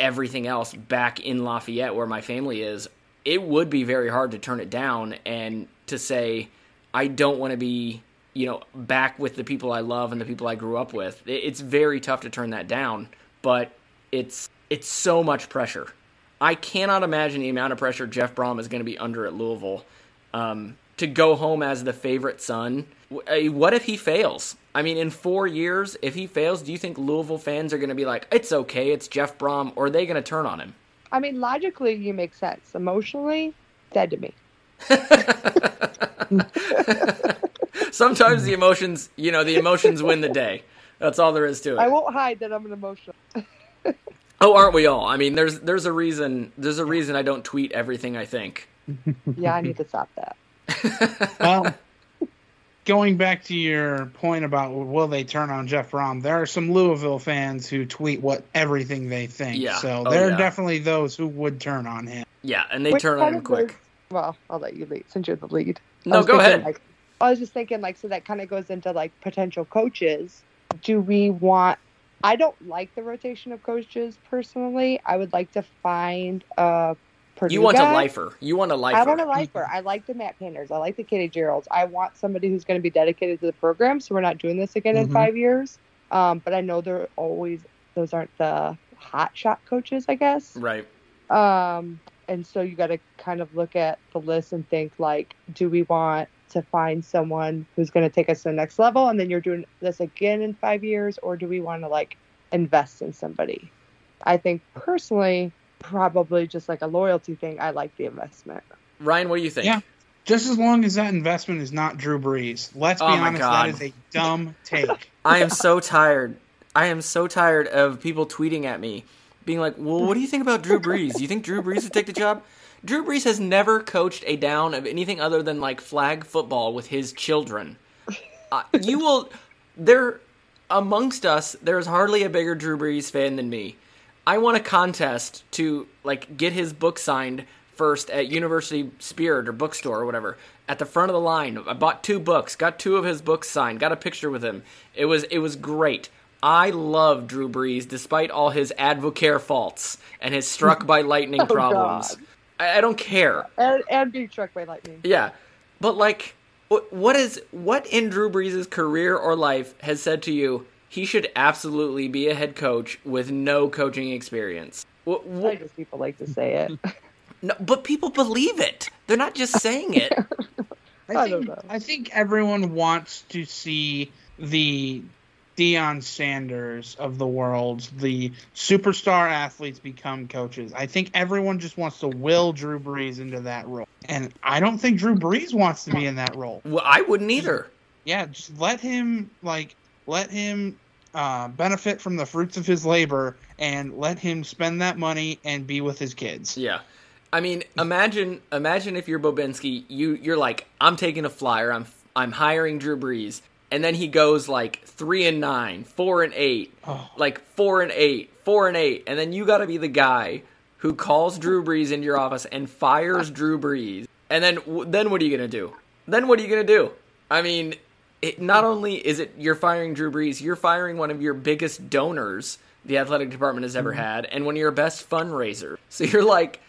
[0.00, 2.88] everything else back in Lafayette where my family is,
[3.24, 6.48] it would be very hard to turn it down and to say
[6.92, 8.02] I don't want to be,
[8.34, 11.22] you know, back with the people I love and the people I grew up with.
[11.26, 13.08] It's very tough to turn that down,
[13.42, 13.70] but
[14.10, 15.92] it's it's so much pressure.
[16.40, 19.34] I cannot imagine the amount of pressure Jeff Brohm is going to be under at
[19.34, 19.84] Louisville
[20.32, 22.86] um, to go home as the favorite son.
[23.12, 24.56] Uh, What if he fails?
[24.74, 27.88] I mean, in four years, if he fails, do you think Louisville fans are going
[27.88, 30.60] to be like, "It's okay, it's Jeff Brohm," or are they going to turn on
[30.60, 30.74] him?
[31.10, 32.74] I mean, logically, you make sense.
[32.74, 33.52] Emotionally,
[33.92, 34.32] dead to me.
[37.90, 40.62] Sometimes the emotions, you know, the emotions win the day.
[40.98, 41.78] That's all there is to it.
[41.78, 43.16] I won't hide that I'm an emotional.
[44.42, 45.04] Oh, aren't we all?
[45.04, 48.70] I mean, there's there's a reason there's a reason I don't tweet everything I think.
[49.36, 50.34] yeah, I need to stop that.
[51.38, 51.74] Well,
[52.84, 56.72] going back to your point about will they turn on Jeff Brohm, there are some
[56.72, 59.60] Louisville fans who tweet what everything they think.
[59.62, 59.76] Yeah.
[59.76, 62.24] So Oh, there are definitely those who would turn on him.
[62.42, 63.68] Yeah, and they Which turn on him quick.
[63.68, 63.76] goes-
[64.10, 65.78] well, I'll let you lead since you're the lead.
[66.04, 66.64] No, go thinking, ahead.
[66.64, 66.80] Like,
[67.20, 70.42] I was just thinking, like, so that kind of goes into like potential coaches.
[70.82, 71.78] Do we want?
[72.24, 75.00] I don't like the rotation of coaches personally.
[75.06, 76.96] I would like to find a
[77.40, 77.90] Purdue You want guy.
[77.90, 78.34] a lifer.
[78.40, 78.98] You want a lifer.
[78.98, 79.66] I want a lifer.
[79.72, 80.70] I like the Matt Painters.
[80.70, 81.66] I like the Katie Gearlds.
[81.70, 84.58] I want somebody who's going to be dedicated to the program, so we're not doing
[84.58, 85.12] this again in Mhm.
[85.14, 85.78] five years.
[86.10, 87.60] Um, but I know they're always
[87.94, 90.54] those aren't the hot shot coaches, I guess.
[90.56, 90.86] Right.
[91.30, 91.98] Um,
[92.28, 95.70] and so you got to kind of look at the list and think like, do
[95.70, 99.18] we want to find someone who's going to take us to the next level, and
[99.18, 102.16] then you're doing this again in five years, or do we want to like
[102.52, 103.70] invest in somebody?
[104.24, 107.60] I think personally, probably just like a loyalty thing.
[107.60, 108.62] I like the investment.
[109.00, 109.66] Ryan, what do you think?
[109.66, 109.80] Yeah.
[110.24, 112.70] Just as long as that investment is not Drew Brees.
[112.74, 113.66] Let's be Oh honest, God.
[113.66, 115.10] that is a dumb take.
[115.24, 116.36] I am so tired.
[116.76, 119.04] I am so tired of people tweeting at me,
[119.44, 121.14] being like, "Well, what do you think about Drew Brees?
[121.14, 122.44] Do you think Drew Brees would take the job?"
[122.84, 126.86] Drew Brees has never coached a down of anything other than like flag football with
[126.86, 127.76] his children.
[128.52, 129.30] Uh, you will.
[129.76, 130.20] There,
[130.70, 133.76] amongst us, there is hardly a bigger Drew Brees fan than me.
[134.30, 139.52] I want a contest to like get his book signed first at University Spirit or
[139.52, 140.38] bookstore or whatever
[140.68, 141.58] at the front of the line.
[141.66, 144.62] I bought two books, got two of his books signed, got a picture with him.
[144.94, 146.10] It was it was great.
[146.44, 151.46] I love Drew Brees despite all his advocare faults and his struck by lightning Oh,
[151.46, 152.16] problems.
[152.60, 153.48] I, I don't care.
[153.58, 155.00] And, and being struck by lightning.
[155.02, 155.30] Yeah,
[155.80, 156.36] but like,
[156.68, 161.04] what what is what in Drew Brees' career or life has said to you he
[161.06, 164.84] should absolutely be a head coach with no coaching experience?
[165.04, 166.72] What, I just people like to say it.
[167.42, 168.90] no, but people believe it.
[169.06, 170.12] They're not just saying it.
[171.08, 175.02] I think, I think everyone wants to see the
[175.56, 180.72] Deion Sanders of the world, the superstar athletes become coaches.
[180.72, 183.86] I think everyone just wants to will Drew Brees into that role.
[184.08, 186.62] And I don't think Drew Brees wants to be in that role.
[186.64, 187.68] Well, I wouldn't either.
[188.04, 189.76] Yeah, just let him like
[190.10, 190.76] let him
[191.14, 195.66] uh, benefit from the fruits of his labor and let him spend that money and
[195.66, 196.56] be with his kids.
[196.56, 196.80] Yeah.
[197.32, 201.86] I mean, imagine imagine if you're Bobinski, you you're like, I'm taking a flyer, I'm
[202.16, 206.74] I'm hiring Drew Brees, and then he goes like three and nine, four and eight,
[207.16, 210.42] like four and eight, four and eight, and then you got to be the guy
[210.78, 215.20] who calls Drew Brees into your office and fires Drew Brees, and then then what
[215.20, 215.72] are you gonna do?
[216.08, 216.90] Then what are you gonna do?
[217.30, 217.76] I mean,
[218.22, 221.90] it, not only is it you're firing Drew Brees, you're firing one of your biggest
[221.90, 224.00] donors the athletic department has ever mm-hmm.
[224.00, 225.76] had, and one of your best fundraisers.
[225.90, 226.60] So you're like,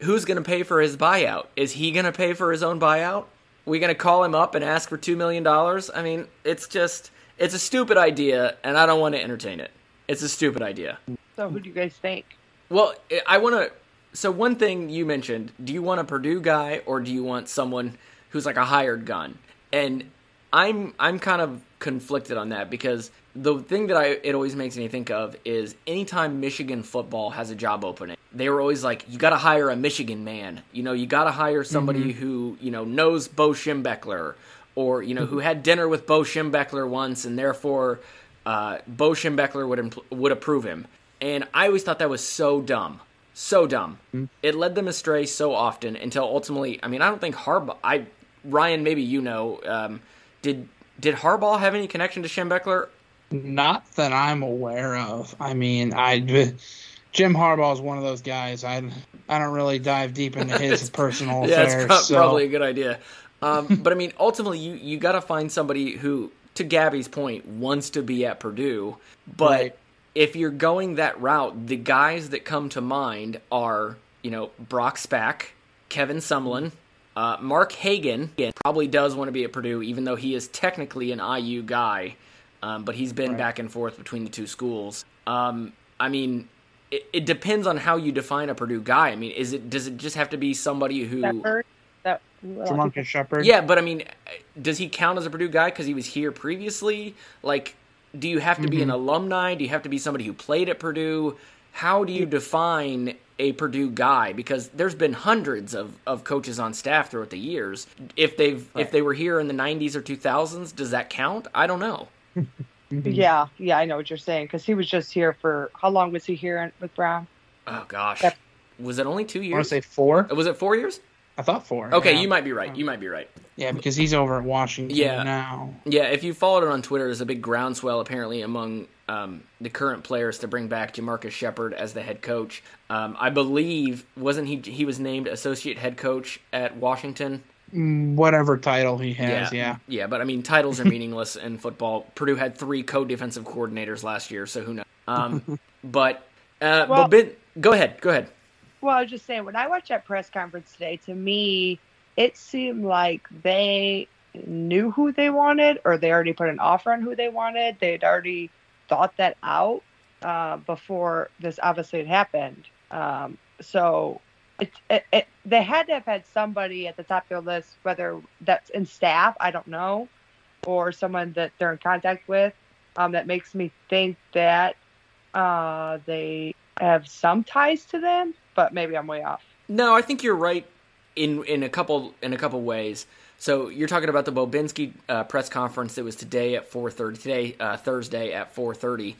[0.00, 1.46] who's going to pay for his buyout?
[1.54, 3.26] Is he going to pay for his own buyout?
[3.66, 5.46] we going to call him up and ask for $2 million?
[5.46, 9.70] I mean, it's just, it's a stupid idea, and I don't want to entertain it.
[10.08, 10.98] It's a stupid idea.
[11.36, 12.24] So who do you guys think?
[12.68, 12.94] Well,
[13.26, 13.72] I want to.
[14.12, 17.48] So, one thing you mentioned do you want a Purdue guy or do you want
[17.48, 17.96] someone
[18.30, 19.38] who's like a hired gun?
[19.72, 20.10] And
[20.52, 24.76] I'm I'm kind of conflicted on that because the thing that I it always makes
[24.76, 29.04] me think of is anytime Michigan football has a job opening, they were always like,
[29.08, 30.62] you got to hire a Michigan man.
[30.72, 32.14] You know, you got to hire somebody Mhm.
[32.14, 34.34] who you know knows Bo Schembechler
[34.74, 38.00] or you know who had dinner with Bo Schembechler once and therefore
[38.46, 40.86] uh, Bo Schembechler would impl- would approve him.
[41.20, 43.00] And I always thought that was so dumb,
[43.34, 43.98] so dumb.
[44.42, 46.80] It led them astray so often until ultimately.
[46.82, 47.76] I mean, I don't think Harbaugh.
[47.84, 48.06] I
[48.44, 49.60] Ryan, maybe you know.
[49.64, 50.00] Um,
[50.42, 52.88] did did Harbaugh have any connection to Schembechler?
[53.30, 55.34] Not that I'm aware of.
[55.40, 56.18] I mean, I
[57.12, 58.64] Jim Harbaugh is one of those guys.
[58.64, 58.82] I
[59.28, 61.74] I don't really dive deep into his personal yeah, affairs.
[61.74, 62.98] it's pro- so- probably a good idea.
[63.42, 67.46] Um, but I mean, ultimately, you you got to find somebody who, to Gabby's point,
[67.46, 68.96] wants to be at Purdue.
[69.36, 69.76] But Right.
[70.14, 74.98] if you're going that route, the guys that come to mind are, you know, Brock
[74.98, 75.50] Spack,
[75.88, 76.72] Kevin Sumlin,
[77.16, 78.30] uh, Mark Hagen.
[78.64, 82.16] Probably does want to be at Purdue, even though he is technically an IU guy.
[82.62, 85.04] Um, but he's been back and forth between the two schools.
[85.26, 86.48] Um, I mean,
[86.90, 89.08] it, it depends on how you define a Purdue guy.
[89.08, 91.64] I mean, is it does it just have to be somebody who Shepard?
[92.02, 93.46] That Jamarcus Shepard.
[93.46, 94.02] yeah, but I mean,
[94.60, 97.14] does he count as a Purdue guy because he was here previously?
[97.42, 97.76] Like,
[98.18, 98.94] do you have to be an Mhm.
[98.94, 99.54] alumni?
[99.54, 101.38] Do you have to be somebody who played at Purdue?
[101.72, 104.32] How do you define a Purdue guy?
[104.32, 107.86] Because there's been hundreds of, of coaches on staff throughout the years.
[108.16, 111.48] If they've if they were here in the '90s or 2000s, does that count?
[111.54, 112.08] I don't know.
[112.90, 116.10] Yeah, yeah, I know what you're saying because he was just here for how long
[116.10, 117.28] was he here with Brown?
[117.68, 118.24] Oh gosh,
[118.80, 119.44] was it only two years?
[119.44, 119.54] I years?
[119.54, 120.28] want to say four.
[120.34, 120.98] Was it four years?
[121.38, 121.94] I thought four.
[121.94, 122.20] Okay, yeah.
[122.20, 122.74] you might be right.
[122.74, 122.88] You mm.
[122.88, 123.30] might be right.
[123.60, 125.22] Yeah, because he's over at Washington Yeah.
[125.22, 125.74] now.
[125.84, 129.68] Yeah, if you followed it on Twitter, there's a big groundswell apparently among um, the
[129.68, 132.62] current players to bring back Jamarcus Shepard as the head coach.
[132.88, 137.42] Um, I believe wasn't he he was named associate head coach at Washington.
[137.74, 139.76] Mm, Whatever title he has, yeah.
[139.86, 142.06] yeah, but I mean titles are meaningless in football.
[142.14, 144.86] Purdue had three co-defensive coordinators last year, so who knows?
[145.06, 146.26] Um, but
[146.62, 148.28] uh, Well- but Ben, go ahead, go ahead.
[148.80, 151.78] Well, I was just saying, when I watched that press conference today, to me,
[152.16, 154.08] it seemed like they
[154.46, 157.76] knew who they wanted, or they already put an offer on who they wanted.
[157.80, 158.50] They'd already
[158.88, 159.82] thought that out
[160.22, 162.64] uh, before this obviously had happened.
[162.90, 164.20] Um, so
[164.60, 167.76] it, it, it, they had to have had somebody at the top of their list,
[167.82, 170.08] whether that's in staff, I don't know,
[170.66, 172.52] or someone that they're in contact with,
[172.96, 174.76] um, that makes me think that
[175.34, 179.42] uh, they have some ties to them, but maybe I'm way off.
[179.68, 180.66] No, I think you're right
[181.16, 183.06] in in a couple in a couple ways.
[183.38, 187.56] So you're talking about the Bobinski uh, press conference that was today at 4:30 today
[187.58, 189.14] uh, Thursday at 4:30,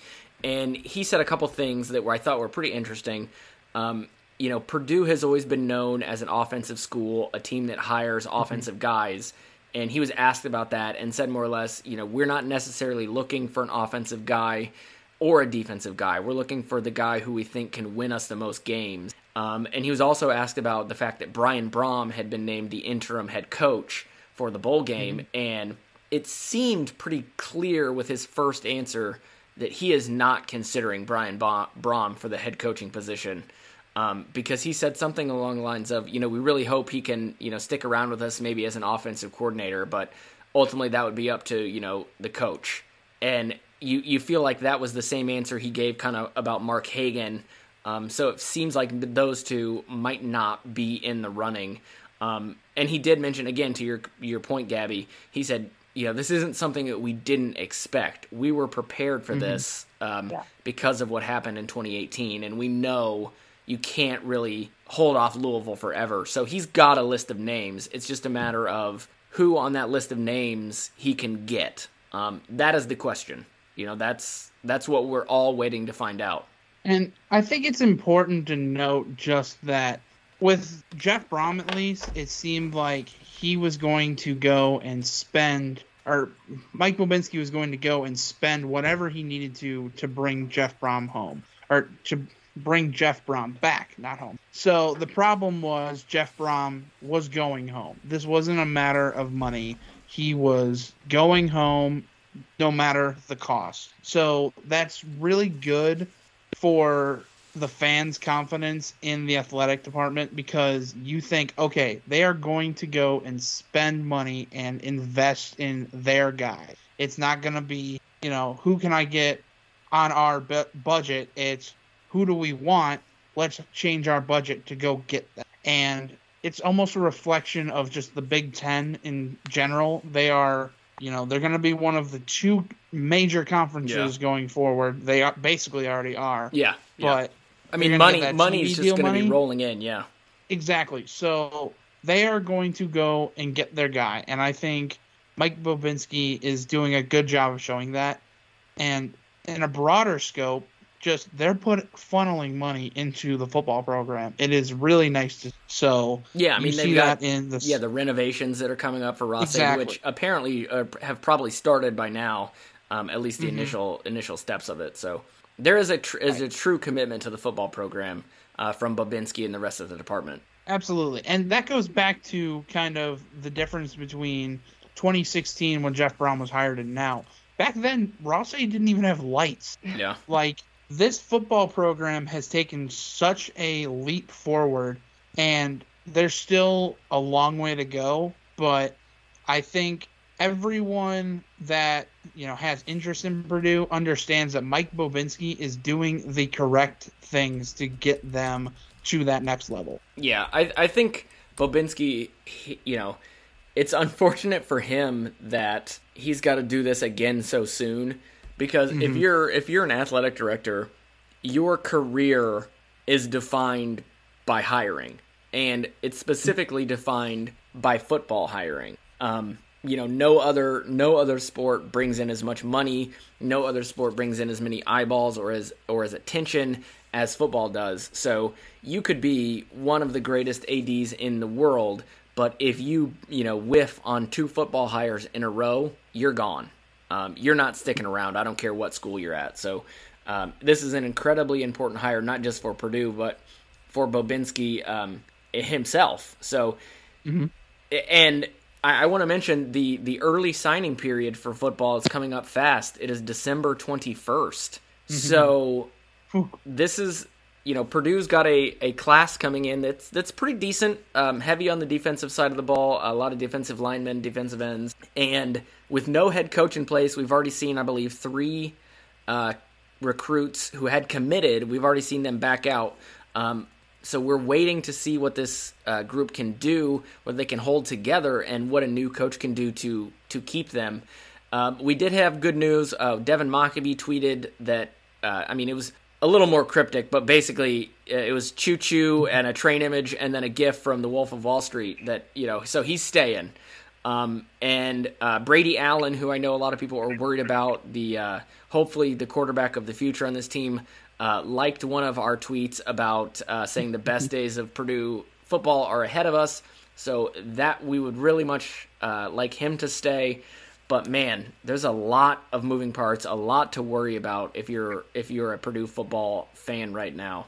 [0.45, 3.29] and he said a couple things that were I thought were pretty interesting.
[3.75, 7.79] Um, you know, Purdue has always been known as an offensive school, a team that
[7.79, 9.35] hires offensive guys.
[9.75, 12.47] And he was asked about that and said more or less, you know, we're not
[12.47, 14.71] necessarily looking for an offensive guy
[15.21, 16.19] or a defensive guy.
[16.19, 19.15] We're looking for the guy who we think can win us the most games.
[19.37, 22.71] Um, and he was also asked about the fact that Brian Brohm had been named
[22.71, 25.77] the interim head coach for the bowl game, and
[26.11, 29.21] it seemed pretty clear with his first answer
[29.59, 33.45] that he is not considering Brian Ba- Brohm for the head coaching position.
[33.95, 37.03] Um, because he said something along the lines of, you know, we really hope he
[37.03, 40.13] can, you know, stick around with us maybe as an offensive coordinator, but
[40.55, 42.85] ultimately that would be up to, you know, the coach.
[43.21, 46.63] And you you feel like that was the same answer he gave kind of about
[46.63, 47.45] Mark Hagen.
[47.85, 51.81] Um, so it seems like those two might not be in the running.
[52.21, 55.09] Um, and he did mention again to your your point, Gabby.
[55.31, 58.27] He said, you know, this isn't something that we didn't expect.
[58.31, 59.41] We were prepared for Mhm.
[59.41, 60.43] this um, Yeah.
[60.65, 63.33] because of what happened in 2018, and we know
[63.67, 66.27] you can't really hold off Louisville forever.
[66.27, 67.89] So he's got a list of names.
[67.93, 71.87] It's just a matter of who on that list of names he can get.
[72.13, 73.47] Um, that is the question.
[73.81, 76.47] You know, that's that's what we're all waiting to find out.
[76.85, 80.01] And I think it's important to note just that
[80.39, 85.83] with Jeff Brohm, at least, it seemed like he was going to go and spend,
[86.05, 86.29] or
[86.75, 90.79] Mike Bobinski was going to go and spend whatever he needed to to bring Jeff
[90.79, 94.39] Brohm home, or to bring Jeff Brohm back, not home.
[94.53, 97.99] So the problem was Jeff Brohm was going home.
[98.05, 99.79] This wasn't a matter of money.
[100.07, 102.05] He was going home
[102.59, 103.91] no matter the cost.
[104.03, 106.07] So that's really good
[106.57, 107.25] for
[107.57, 112.87] the fans' confidence in the athletic department because you think, okay, they are going to
[112.87, 116.75] go and spend money and invest in their guy.
[116.99, 119.43] It's not going to be, you know, who can I get
[119.91, 121.29] on our bu- budget?
[121.35, 121.75] It's
[122.11, 123.01] who do we want?
[123.37, 125.47] Let's change our budget to go get that.
[125.65, 130.03] And it's almost a reflection of just the Big Ten in general.
[130.13, 134.21] They are, you know, they're going to be one of the two major conferences Yeah.
[134.21, 135.05] going forward.
[135.05, 136.51] They are basically already are.
[136.53, 137.23] Yeah, yeah.
[137.23, 137.33] But
[137.73, 139.81] I mean, money money is just going to be rolling in.
[139.81, 140.05] Yeah.
[140.49, 141.07] Exactly.
[141.07, 141.73] So
[142.05, 144.99] they are going to go and get their guy, and I think
[145.37, 148.21] Mike Bobinski is doing a good job of showing that.
[148.77, 149.15] And
[149.47, 150.69] in a broader scope,
[151.01, 154.35] just they're put funneling money into the football program.
[154.39, 157.59] It is really nice to so Yeah, I mean see they've got that in the
[157.63, 159.87] yeah the renovations that are coming up for Ross, Exactly.
[159.87, 162.53] which apparently uh, have probably started by now.
[162.93, 163.51] Um, at least the Mhm.
[163.51, 164.97] initial initial steps of it.
[164.97, 165.23] So
[165.59, 168.25] there is a tr- is a true commitment to the football program
[168.59, 170.43] uh, from Bobinski and the rest of the department.
[170.67, 171.23] Absolutely.
[171.25, 174.61] And that goes back to kind of the difference between
[174.97, 177.25] 2016 when Jeff Brohm was hired and now.
[177.57, 179.79] Back then, Ross-Ade didn't even have lights.
[179.83, 180.17] Yeah.
[180.29, 184.99] Like, this football program has taken such a leap forward,
[185.39, 188.97] and there's still a long way to go, but
[189.47, 190.09] I think
[190.41, 196.49] everyone that you know has interest in Purdue understands that Mike Bobinski is doing the
[196.49, 198.71] correct things to get them
[199.05, 200.01] to that next level.
[200.17, 203.17] Yeah, I I think Bobinski, he, you know,
[203.77, 208.21] it's unfortunate for him that he's got to do this again so soon
[208.61, 209.21] because if Mhm.
[209.21, 210.89] you're if you're an athletic director,
[211.43, 212.69] your career
[213.07, 214.05] is defined
[214.47, 215.19] by hiring
[215.53, 218.97] and it's specifically defined by football hiring.
[219.21, 223.83] Um, you know, no other no other sport brings in as much money, no other
[223.83, 228.11] sport brings in as many eyeballs or as or as attention as football does.
[228.13, 232.05] So you could be one of the greatest ADs in the world,
[232.37, 236.71] But if you you know whiff on two football hires in a row, you're gone.
[237.11, 238.37] Um, you're not sticking around.
[238.37, 239.59] I don't care what school you're at.
[239.59, 239.85] So
[240.27, 243.41] um, this is an incredibly important hire, not just for Purdue, but
[243.89, 246.37] for Bobinski um, himself.
[246.41, 246.77] So,
[247.27, 247.47] mm-hmm.
[248.09, 248.49] and
[248.85, 252.47] I, I want to mention the the early signing period for football is coming up
[252.47, 252.99] fast.
[253.01, 254.15] It is December 21st.
[254.17, 255.15] Mm-hmm.
[255.15, 255.89] So
[256.65, 257.27] this is
[257.65, 261.69] you know Purdue's got a, a class coming in that's that's pretty decent, um, heavy
[261.69, 265.63] on the defensive side of the ball, a lot of defensive linemen, defensive ends, and
[265.89, 268.75] with no head coach in place, we've already seen I believe three
[269.29, 269.55] uh,
[270.01, 271.69] recruits who had committed.
[271.69, 272.97] We've already seen them back out.
[273.35, 273.67] Um,
[274.03, 277.85] so we're waiting to see what this uh, group can do, what they can hold
[277.85, 281.03] together, and what a new coach can do to to keep them.
[281.53, 282.95] Um, we did have good news.
[282.99, 284.93] Uh, Devin Mockobee tweeted that.
[285.23, 285.93] Uh, I mean, it was
[286.23, 290.15] a little more cryptic, but basically uh, it was choo choo and a train image,
[290.15, 292.07] and then a gif from The Wolf of Wall Street.
[292.07, 293.53] That you know, so he's staying.
[294.05, 297.93] Um, and uh, Brady Allen, who I know a lot of people are worried about,
[297.93, 300.83] the uh, hopefully the quarterback of the future on this team
[301.19, 305.85] uh, liked one of our tweets about uh, saying the best days of Purdue football
[305.85, 306.63] are ahead of us.
[306.97, 310.43] So that we would really much uh, like him to stay.
[310.91, 315.05] But man, there's a lot of moving parts, a lot to worry about if you're
[315.15, 317.47] if you're a Purdue football fan right now.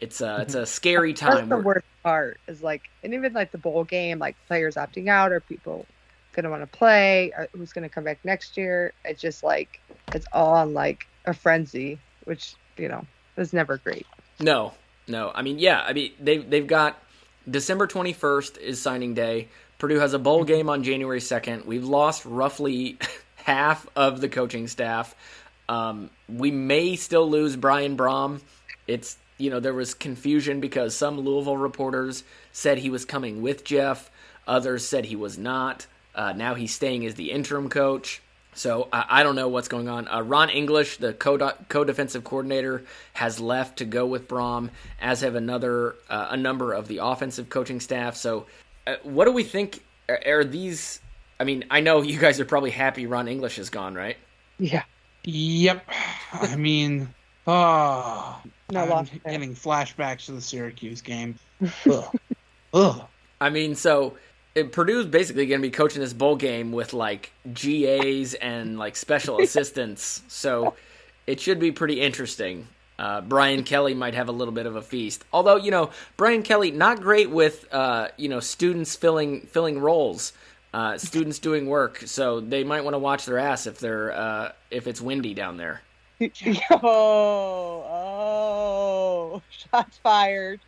[0.00, 1.48] It's a it's a scary time.
[1.48, 5.06] That's the worst part is like, and even like the bowl game, like players opting
[5.06, 5.86] out, or people
[6.32, 8.92] going to want to play, or who's going to come back next year.
[9.04, 9.80] It's just like
[10.12, 14.04] it's all on like a frenzy, which you know, was never great.
[14.40, 14.72] No,
[15.06, 15.30] no.
[15.32, 15.80] I mean, yeah.
[15.80, 17.00] I mean, they they've got
[17.48, 19.46] December twenty first is signing day.
[19.80, 21.64] Purdue has a bowl game on January second.
[21.64, 22.98] We've lost roughly
[23.36, 25.16] half of the coaching staff.
[25.70, 28.42] Um, we may still lose Brian Brohm.
[28.86, 33.64] It's you know there was confusion because some Louisville reporters said he was coming with
[33.64, 34.10] Jeff.
[34.46, 35.86] Others said he was not.
[36.14, 38.20] Uh, now he's staying as the interim coach.
[38.52, 40.08] So I, don't know what's going on.
[40.08, 44.70] Uh, Ron English, the co defensive coordinator, has left to go with Brohm,
[45.00, 48.16] as have another uh, a number of the offensive coaching staff.
[48.16, 48.46] So
[48.86, 49.84] uh, what do we think?
[50.08, 51.00] Are, are, these?
[51.38, 54.16] I mean, I know you guys are probably happy Ron English is gone, right?
[54.58, 54.84] Yeah.
[55.24, 55.84] Yep.
[56.32, 57.08] I mean,
[57.46, 61.38] oh, no, I'm getting flashbacks to the Syracuse game.
[61.90, 62.18] Ugh.
[62.72, 63.02] Ugh.
[63.40, 64.16] I mean, so
[64.54, 69.40] Purdue's basically going to be coaching this bowl game with like GAs and like special
[69.42, 70.74] assistants, so
[71.26, 72.66] it should be pretty interesting.
[73.00, 75.88] Uh, Brian Kelly might have a little bit of a feast, although you know
[76.18, 80.34] Brian Kelly not great with uh, you know students filling filling roles,
[80.74, 84.52] uh, students doing work, so they might want to watch their ass if they're uh,
[84.70, 85.80] if it's windy down there.
[86.70, 87.86] Oh,
[89.32, 90.60] oh, shots fired.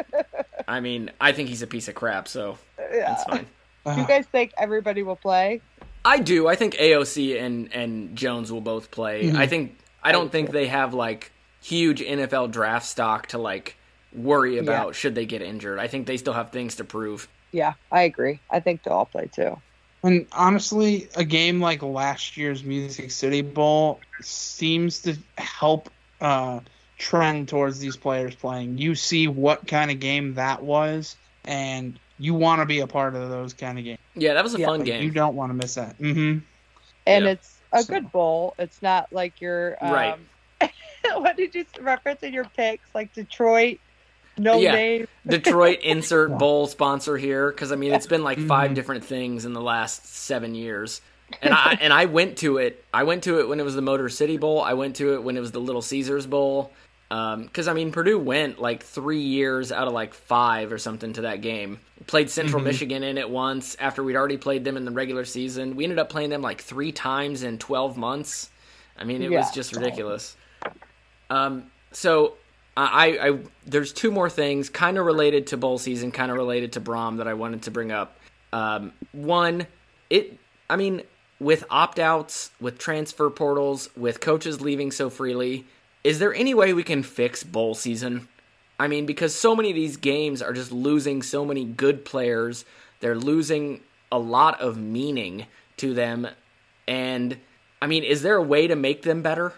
[0.68, 3.08] I mean, I think he's a piece of crap, so yeah.
[3.08, 3.46] that's fine.
[3.84, 5.60] Do you guys think everybody will play?
[6.04, 6.46] I do.
[6.46, 9.24] I think AOC and and Jones will both play.
[9.24, 9.36] Mm-hmm.
[9.36, 11.32] I think I don't think they have like
[11.64, 13.76] huge NFL draft stock to like
[14.12, 14.92] worry about yeah.
[14.92, 15.78] should they get injured.
[15.78, 17.26] I think they still have things to prove.
[17.52, 18.40] Yeah, I agree.
[18.50, 19.56] I think they'll all play too.
[20.02, 25.88] And honestly, a game like last year's Music City Bowl seems to help
[26.20, 26.60] uh,
[26.98, 28.76] trend towards these players playing.
[28.76, 33.14] You see what kind of game that was, and you want to be a part
[33.14, 33.98] of those kind of games.
[34.14, 35.02] Yeah, that was a yeah, fun game.
[35.02, 35.98] You don't want to miss that.
[35.98, 36.40] Mm-hmm.
[37.06, 37.30] And yeah.
[37.30, 37.94] it's a so.
[37.94, 38.54] good bowl.
[38.58, 40.18] It's not like your um, right.
[41.16, 42.94] what did you reference in your picks?
[42.94, 43.78] Like Detroit,
[44.36, 44.72] no yeah.
[44.72, 45.08] name.
[45.26, 48.74] Detroit insert bowl sponsor here because I mean it's been like 5 mm-hmm.
[48.74, 51.00] different things in the last seven years.
[51.42, 52.84] And I and I went to it.
[52.92, 54.60] I went to it when it was the Motor City Bowl.
[54.60, 56.72] I went to it when it was the Little Caesars Bowl.
[57.08, 61.12] Because um, I mean, Purdue went like three years out of like five or something
[61.12, 61.78] to that game.
[62.06, 62.68] Played Central mm-hmm.
[62.68, 65.76] Michigan in it once after we'd already played them in the regular season.
[65.76, 68.50] We ended up playing them like three times in twelve months.
[68.96, 69.40] I mean, it yeah.
[69.40, 70.36] was just ridiculous.
[71.30, 72.34] Um, so
[72.76, 76.72] I, I, there's two more things kind of related to bowl season, kind of related
[76.72, 78.18] to Brohm that I wanted to bring up.
[78.52, 79.66] Um, one,
[80.10, 81.02] it, I mean,
[81.38, 85.66] with opt outs, with transfer portals, with coaches leaving so freely,
[86.02, 88.28] is there any way we can fix bowl season?
[88.78, 92.64] I mean, because so many of these games are just losing so many good players,
[93.00, 95.46] they're losing a lot of meaning
[95.76, 96.26] to them.
[96.88, 97.38] And
[97.80, 99.54] I mean, is there a way to make them better?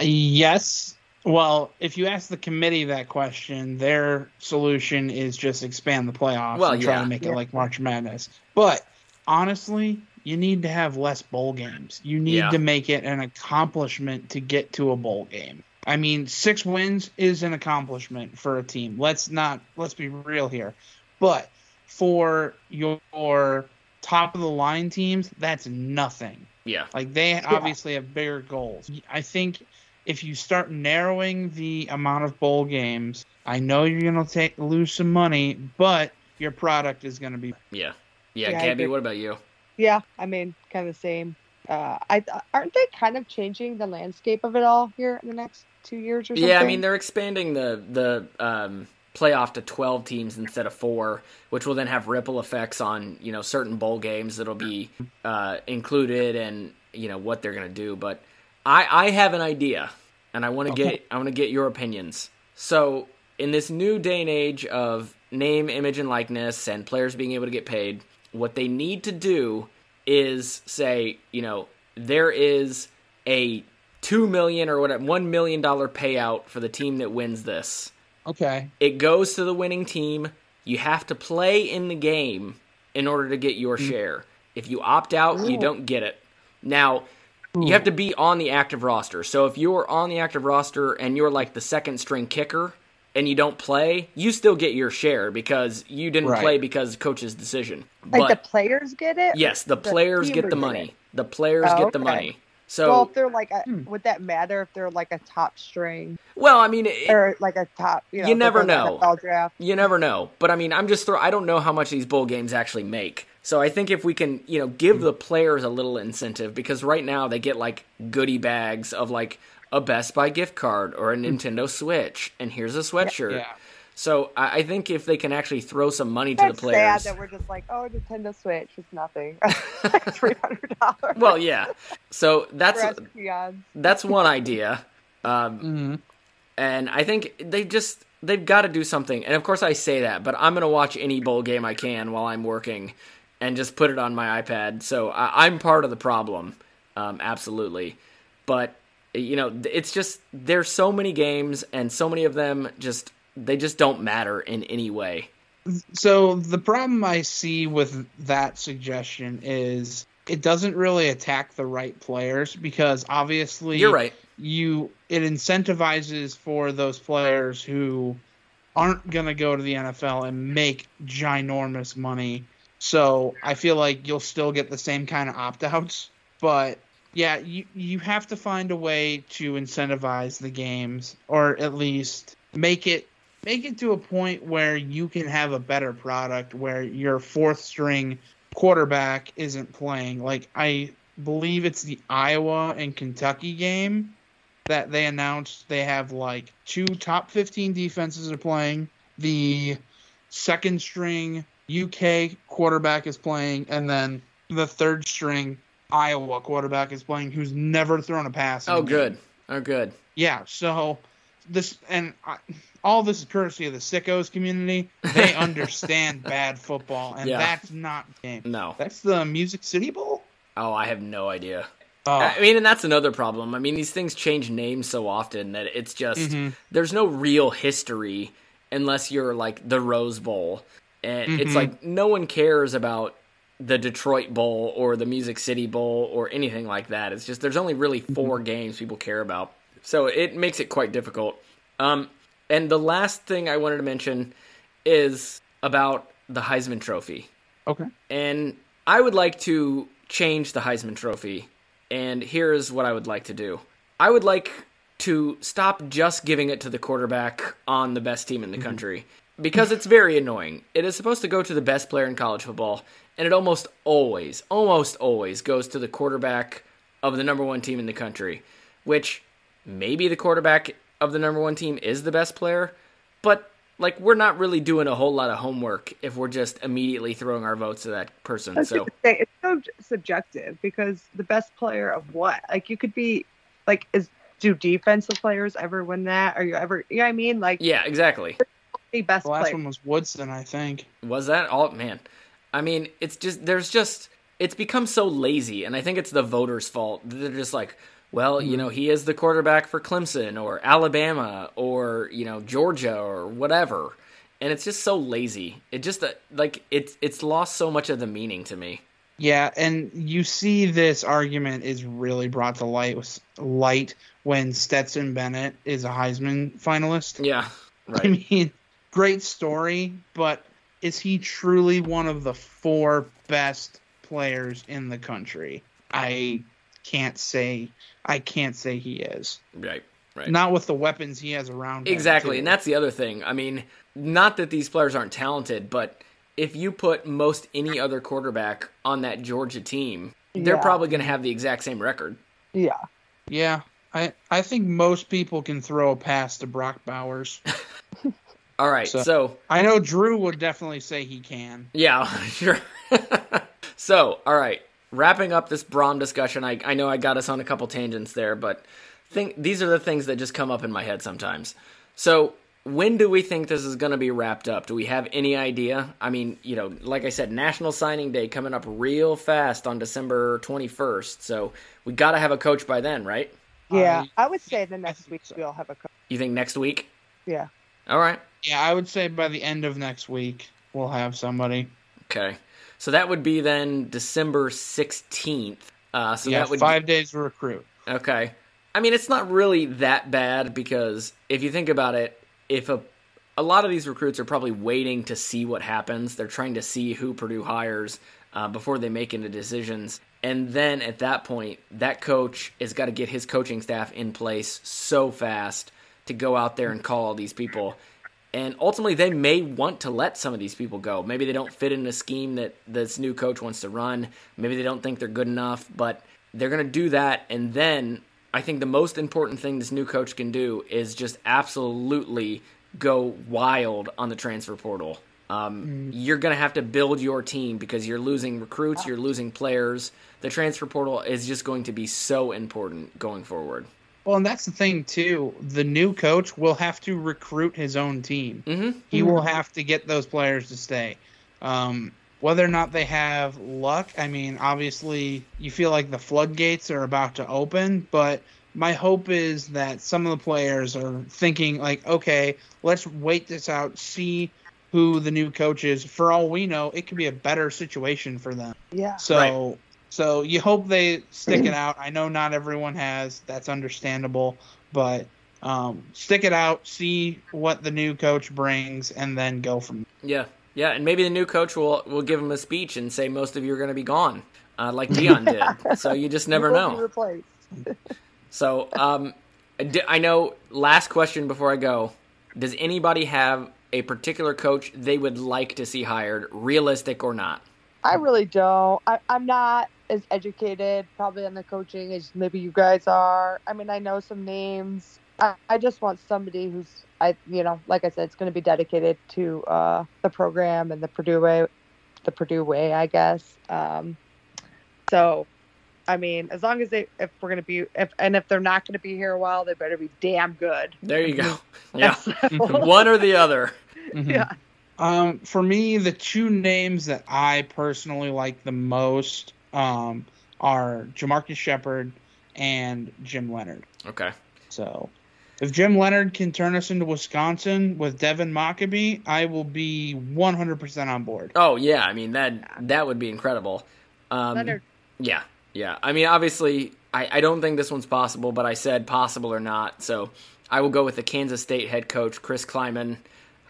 [0.00, 0.96] Yes.
[1.24, 6.58] Well, if you ask the committee that question, their solution is just expand the playoffs
[6.58, 6.86] well, and yeah.
[6.86, 7.32] try to make yeah.
[7.32, 8.28] it like March Madness.
[8.54, 8.86] But
[9.26, 12.00] honestly, you need to have less bowl games.
[12.04, 12.50] You need yeah.
[12.50, 15.62] to make it an accomplishment to get to a bowl game.
[15.86, 18.98] I mean, six wins is an accomplishment for a team.
[18.98, 20.74] Let's not let's be real here.
[21.20, 21.50] But
[21.86, 23.66] for your
[24.00, 26.46] top of the line teams, that's nothing.
[26.64, 26.86] Yeah.
[26.94, 28.90] Like they obviously have bigger goals.
[29.10, 29.64] I think
[30.06, 34.92] if you start narrowing the amount of bowl games, I know you're gonna take lose
[34.92, 37.92] some money, but your product is gonna be Yeah.
[38.34, 39.36] Yeah, Yeah, Gabby, what about you?
[39.76, 41.36] Yeah, I mean, kind of the same.
[41.68, 45.34] Uh, I aren't they kind of changing the landscape of it all here in the
[45.34, 46.48] next two years or something?
[46.48, 51.22] Yeah, I mean they're expanding the the um, playoff to twelve teams instead of four,
[51.48, 54.90] which will then have ripple effects on you know certain bowl games that'll be
[55.24, 57.96] uh, included and you know what they're gonna do.
[57.96, 58.22] But
[58.66, 59.90] I I have an idea,
[60.32, 60.90] and I want to Okay.
[60.90, 62.30] get I want to get your opinions.
[62.54, 63.08] So
[63.38, 67.46] in this new day and age of name, image, and likeness, and players being able
[67.46, 68.02] to get paid,
[68.32, 69.68] what they need to do
[70.06, 72.88] is say, you know, there is
[73.26, 73.64] a
[74.00, 77.90] two million or whatever one million dollar payout for the team that wins this.
[78.26, 78.70] okay.
[78.80, 80.28] It goes to the winning team.
[80.64, 82.56] You have to play in the game
[82.94, 83.88] in order to get your mm.
[83.88, 84.24] share.
[84.54, 85.60] If you opt out, you oh.
[85.60, 86.16] don't get it.
[86.62, 87.04] Now,
[87.60, 89.22] you have to be on the active roster.
[89.22, 92.72] So if you're on the active roster and you're like the second string kicker
[93.14, 96.40] and you don't play, you still get your share because you didn't Right.
[96.40, 97.84] play because coach's decision.
[98.10, 99.36] like but the players get it.
[99.36, 100.88] yes, the players get the money.
[100.88, 101.16] it?
[101.16, 102.04] The players Oh, get the okay.
[102.04, 102.38] money.
[102.66, 103.84] So well, if they're like, a, Hmm.
[103.84, 107.54] would that matter if they're like a top string well, I mean, it, or like
[107.56, 108.04] a top?
[108.10, 109.16] You, know, You never know.
[109.20, 109.54] Draft.
[109.60, 110.30] You never know.
[110.40, 111.16] But I mean, I'm just throw.
[111.18, 113.28] I don't know how much these bowl games actually make.
[113.44, 116.82] So I think if we can, you know, give the players a little incentive because
[116.82, 119.38] right now they get like goodie bags of like
[119.70, 123.32] a Best Buy gift card or a Nintendo Switch, and here's a sweatshirt.
[123.32, 123.52] Yeah.
[123.96, 127.12] So I, I think if they can actually throw some money to the players, sad
[127.12, 129.36] that we're just like, oh, Nintendo Switch is nothing.
[130.12, 131.16] Three hundred dollars.
[131.16, 131.66] well, yeah.
[132.10, 133.62] So that's for us peons.
[133.74, 134.84] that's one idea.
[135.22, 135.98] Um, Mhm.
[136.56, 139.24] and I think they just they've got to do something.
[139.26, 142.10] And of course, I say that, but I'm gonna watch any bowl game I can
[142.12, 142.94] while I'm working,
[143.40, 144.82] and just put it on my iPad.
[144.82, 146.56] So I, I'm part of the problem,
[146.96, 147.96] um, absolutely.
[148.46, 148.76] But
[149.12, 153.56] you know, it's just there's so many games, and so many of them just they
[153.56, 155.28] just don't matter in any way.
[155.94, 161.98] So the problem I see with that suggestion is it doesn't really attack the right
[162.00, 164.12] players because obviously You're right.
[164.36, 168.16] You it incentivizes for those players who
[168.76, 172.44] aren't going to go to the NFL and make ginormous money.
[172.84, 176.10] So I feel like you'll still get the same kind of opt outs,
[176.42, 176.78] but
[177.14, 182.36] yeah, you you have to find a way to incentivize the games or at least
[182.52, 183.08] make it
[183.42, 187.60] make it to a point where you can have a better product where your fourth
[187.60, 188.18] string
[188.52, 190.22] quarterback isn't playing.
[190.22, 190.90] Like I
[191.22, 194.10] believe it's the Iowa and Kentucky game
[194.66, 198.90] that they announced they have like two top 15 defenses are playing.
[199.16, 199.78] The
[200.28, 205.58] second string UK quarterback is playing and then the third string
[205.92, 208.68] Iowa quarterback is playing who's never thrown a pass.
[208.68, 209.16] Oh, good.
[209.48, 209.92] Oh, good.
[210.16, 210.98] Yeah, so
[211.48, 212.38] this and I,
[212.82, 214.88] all this is courtesy of the sickos community.
[215.14, 217.38] They understand bad football, and Yeah.
[217.38, 218.42] that's not game.
[218.44, 218.74] No.
[218.78, 220.22] That's the Music City Bowl.
[220.56, 221.66] Oh, I have no idea.
[222.06, 222.18] Oh.
[222.18, 223.54] I mean, and that's another problem.
[223.54, 226.54] I mean, these things change names so often that it's just Mhm.
[226.70, 228.32] there's no real history
[228.72, 230.64] unless you're like the Rose Bowl,
[231.04, 231.54] and it's Mhm.
[231.54, 233.14] like no one cares about
[233.60, 237.12] the Detroit Bowl or the Music City Bowl or anything like that.
[237.12, 239.52] It's just there's only really 4 games people care about,
[239.82, 241.40] so it makes it quite difficult.
[241.78, 242.08] Um,
[242.50, 244.32] and the last thing I wanted to mention
[244.84, 247.28] is about the Heisman Trophy.
[247.66, 247.84] Okay.
[248.10, 251.48] And I would like to change the Heisman Trophy.
[251.90, 253.60] And here's what I would like to do
[254.00, 254.50] I would like
[254.98, 259.06] to stop just giving it to the quarterback on the best team in the country
[259.40, 260.64] because it's very annoying.
[260.74, 262.82] It is supposed to go to the best player in college football,
[263.18, 266.64] and it almost always, almost always goes to the quarterback
[267.02, 268.42] of the number one team in the country,
[268.84, 269.22] which
[269.66, 272.72] maybe the quarterback of the number one team is the best player,
[273.22, 277.12] but like we're not really doing a whole lot of homework if we're just immediately
[277.12, 278.64] throwing our votes to that person.
[278.64, 279.16] So thing.
[279.20, 282.42] It's so subjective because the best player of what?
[282.48, 283.26] Like you could be
[283.66, 284.08] like, is
[284.40, 286.36] do defensive players ever win that?
[286.36, 286.84] Are you ever?
[286.88, 287.40] You know what I mean?
[287.40, 288.36] Like yeah, exactly.
[288.94, 289.54] The best The last player.
[289.54, 290.86] one was Woodson, I think.
[291.02, 292.00] Was that all man?
[292.52, 296.22] I mean, it's just there's just it's become so lazy, and I think it's the
[296.22, 297.02] voters' fault.
[297.04, 297.76] They're just like,
[298.12, 302.96] well, you know, he is the quarterback for Clemson or Alabama or you know Georgia
[302.96, 303.96] or whatever,
[304.40, 305.60] and it's just so lazy.
[305.72, 308.80] It just uh, like it's it's lost so much of the meaning to me.
[309.16, 315.54] Yeah, and you see this argument is really brought to light light when Stetson Bennett
[315.64, 317.24] is a Heisman finalist.
[317.24, 317.48] Yeah,
[317.92, 318.52] I mean,
[318.94, 320.44] great story, but
[320.80, 325.62] is he truly one of the four best players in the country?
[325.92, 326.42] I
[326.84, 327.70] can't say.
[328.06, 329.40] I can't say he is.
[329.52, 329.82] Right.
[330.14, 330.30] Right.
[330.30, 331.88] Not with the weapons he has around.
[331.88, 333.24] him, Exactly, and that's the other thing.
[333.24, 333.64] I mean,
[333.96, 336.00] not that these players aren't talented, but
[336.36, 340.60] if you put most any other quarterback on that Georgia team, they're Yeah.
[340.62, 342.16] probably going to have the exact same record.
[342.52, 342.76] Yeah.
[343.28, 347.40] Yeah, I I think most people can throw a pass to Brock Bowers.
[348.58, 351.68] All right, So- so I know Drew would definitely say he can.
[351.72, 352.58] Yeah, sure.
[353.76, 356.44] so, all right, wrapping up this Brohm discussion.
[356.44, 358.64] I, I know I got us on a couple tangents there, but
[359.10, 361.54] think these are the things that just come up in my head sometimes.
[361.96, 362.34] So,
[362.64, 364.66] when do we think this is going to be wrapped up?
[364.66, 365.94] Do we have any idea?
[366.00, 369.78] I mean, you know, like I said, National Signing Day coming up real fast on
[369.78, 371.22] December 21st.
[371.22, 371.52] So,
[371.84, 373.32] we got to have a coach by then, right?
[373.70, 374.00] Yeah.
[374.00, 375.34] Um, I, would say the next week so.
[375.36, 375.90] we'll have a coach.
[376.08, 376.88] You think next week?
[377.26, 377.48] Yeah.
[377.88, 378.18] All right.
[378.44, 381.68] Yeah, I would say by the end of next week we'll have somebody.
[382.04, 382.36] Okay.
[382.78, 385.56] So that would be then December 16th.
[385.92, 387.64] Uh, so yeah, that would five days to recruit.
[387.88, 388.32] Okay.
[388.74, 392.80] I mean, it's not really that bad because if you think about it, if a
[393.36, 396.14] a lot of these recruits are probably waiting to see what happens.
[396.14, 397.98] They're trying to see who Purdue hires
[398.32, 400.00] uh, before they make any decisions.
[400.22, 404.12] And then at that point, that coach has got to get his coaching staff in
[404.12, 405.72] place so fast
[406.06, 407.76] to go out there and call all these people.
[408.34, 411.04] And ultimately, they may want to let some of these people go.
[411.04, 414.08] Maybe they don't fit in a scheme that this new coach wants to run.
[414.36, 416.02] Maybe they don't think they're good enough, but
[416.34, 417.26] they're going to do that.
[417.30, 418.02] And then
[418.34, 422.42] I think the most important thing this new coach can do is just absolutely
[422.76, 424.98] go wild on the transfer portal.
[425.30, 429.30] Um, You're going to have to build your team because you're losing recruits, you're losing
[429.30, 429.92] players.
[430.22, 433.66] The transfer portal is just going to be so important going forward.
[434.04, 435.34] Well, and that's the thing too.
[435.40, 438.42] The new coach will have to recruit his own team.
[438.46, 438.78] Mm-hmm.
[438.90, 440.98] He will have to get those players to stay.
[441.40, 446.70] Um, whether or not they have luck, I mean, obviously, you feel like the floodgates
[446.70, 448.22] are about to open, but
[448.54, 453.48] my hope is that some of the players are thinking, like, okay, let's wait this
[453.48, 454.30] out, see
[454.72, 455.84] who the new coach is.
[455.84, 458.54] For all we know, it could be a better situation for them.
[458.72, 458.96] Yeah.
[458.96, 459.58] So
[459.94, 461.76] so you hope they stick it out.
[461.78, 463.20] I know not everyone has.
[463.26, 464.36] That's understandable,
[464.72, 465.06] but
[465.40, 469.86] um, stick it out, see what the new coach brings, and then go from.
[470.02, 470.24] Yeah,
[470.56, 473.36] yeah, and maybe the new coach will will give him a speech and say most
[473.36, 474.24] of you are going to be gone,
[474.58, 475.44] uh, like Dion did.
[475.76, 476.88] So you just never You know.
[478.30, 479.14] So um,
[479.58, 480.34] d- I know.
[480.50, 481.92] Last question before I go:
[482.36, 487.42] Does anybody have a particular coach they would like to see hired, realistic or not?
[487.84, 488.82] I really don't.
[488.88, 493.40] I, I'm not as educated probably on the coaching as maybe you guys are.
[493.46, 494.98] I mean, I know some names.
[495.18, 496.66] I, I just want somebody who's,
[497.00, 500.72] I you know, like I said, it's going to be dedicated to uh, the program
[500.72, 501.46] and the Purdue way,
[502.04, 503.34] the Purdue way, I guess.
[503.48, 503.96] Um,
[504.90, 505.26] so,
[505.86, 508.40] I mean, as long as they, if we're going to be, if and if they're
[508.40, 510.74] not going to be here a while, they better be damn good.
[510.82, 511.38] There you go.
[511.74, 511.96] Yeah,
[512.30, 513.52] one or the other.
[513.92, 514.30] Yeah.
[514.78, 520.04] Um, for me, the two names that I personally like the most um,
[520.40, 521.92] are JaMarcus Shepherd
[522.36, 523.64] and Jim Leonhard.
[523.86, 524.10] Okay.
[524.48, 524.88] So,
[525.40, 530.86] if Jim Leonhard can turn us into Wisconsin with Devin Mockobee, I will be 100%
[530.86, 531.32] on board.
[531.34, 533.66] Oh yeah, I mean that that would be incredible.
[534.10, 534.62] Um, Leonhard.
[534.98, 535.78] Yeah, yeah.
[535.82, 539.40] I mean, obviously, I, I don't think this one's possible, but I said possible or
[539.40, 540.10] not, so
[540.50, 542.96] I will go with the Kansas State head coach Chris Klieman.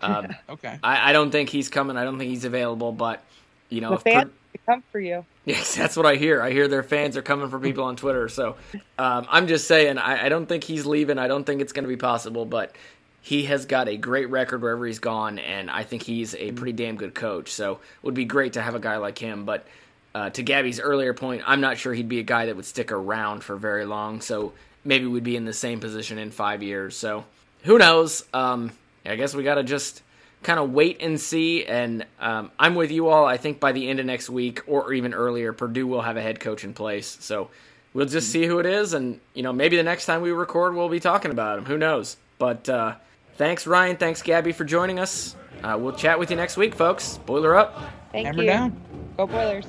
[0.00, 0.78] Uh, Okay.
[0.82, 1.96] I, I don't think he's coming.
[1.96, 3.22] I don't think he's available, but
[3.68, 4.30] you know, The if Pur- fans
[4.66, 5.24] come for you.
[5.46, 6.40] Yes, that's what I hear.
[6.40, 8.30] I hear their fans are coming for people on Twitter.
[8.30, 8.56] So
[8.98, 11.18] um, I'm just saying, I, I don't think he's leaving.
[11.18, 12.74] I don't think it's going to be possible, but
[13.20, 16.72] he has got a great record wherever he's gone, and I think he's a pretty
[16.72, 17.50] damn good coach.
[17.50, 19.44] So it would be great to have a guy like him.
[19.44, 19.66] But
[20.14, 22.90] uh, to Gabby's earlier point, I'm not sure he'd be a guy that would stick
[22.90, 24.22] around for very long.
[24.22, 26.96] So maybe we'd be in the same position in five years.
[26.96, 27.24] So
[27.64, 28.24] who knows?
[28.32, 28.72] Um,
[29.04, 30.02] I guess we got to just
[30.44, 31.64] kind of wait and see.
[31.64, 33.26] And um, I'm with you all.
[33.26, 36.22] I think by the end of next week or even earlier, Purdue will have a
[36.22, 37.16] head coach in place.
[37.20, 37.50] So
[37.92, 38.94] we'll just see who it is.
[38.94, 41.64] And, you know, maybe the next time we record, we'll be talking about him.
[41.64, 42.16] Who knows?
[42.38, 42.96] But uh,
[43.36, 43.96] thanks, Ryan.
[43.96, 45.36] Thanks, Gabby, for joining us.
[45.62, 47.18] Uh, we'll chat with you next week, folks.
[47.26, 47.80] Boiler up.
[48.12, 48.48] Thank Hammer you.
[48.48, 48.80] down.
[49.16, 49.66] Go Boilers.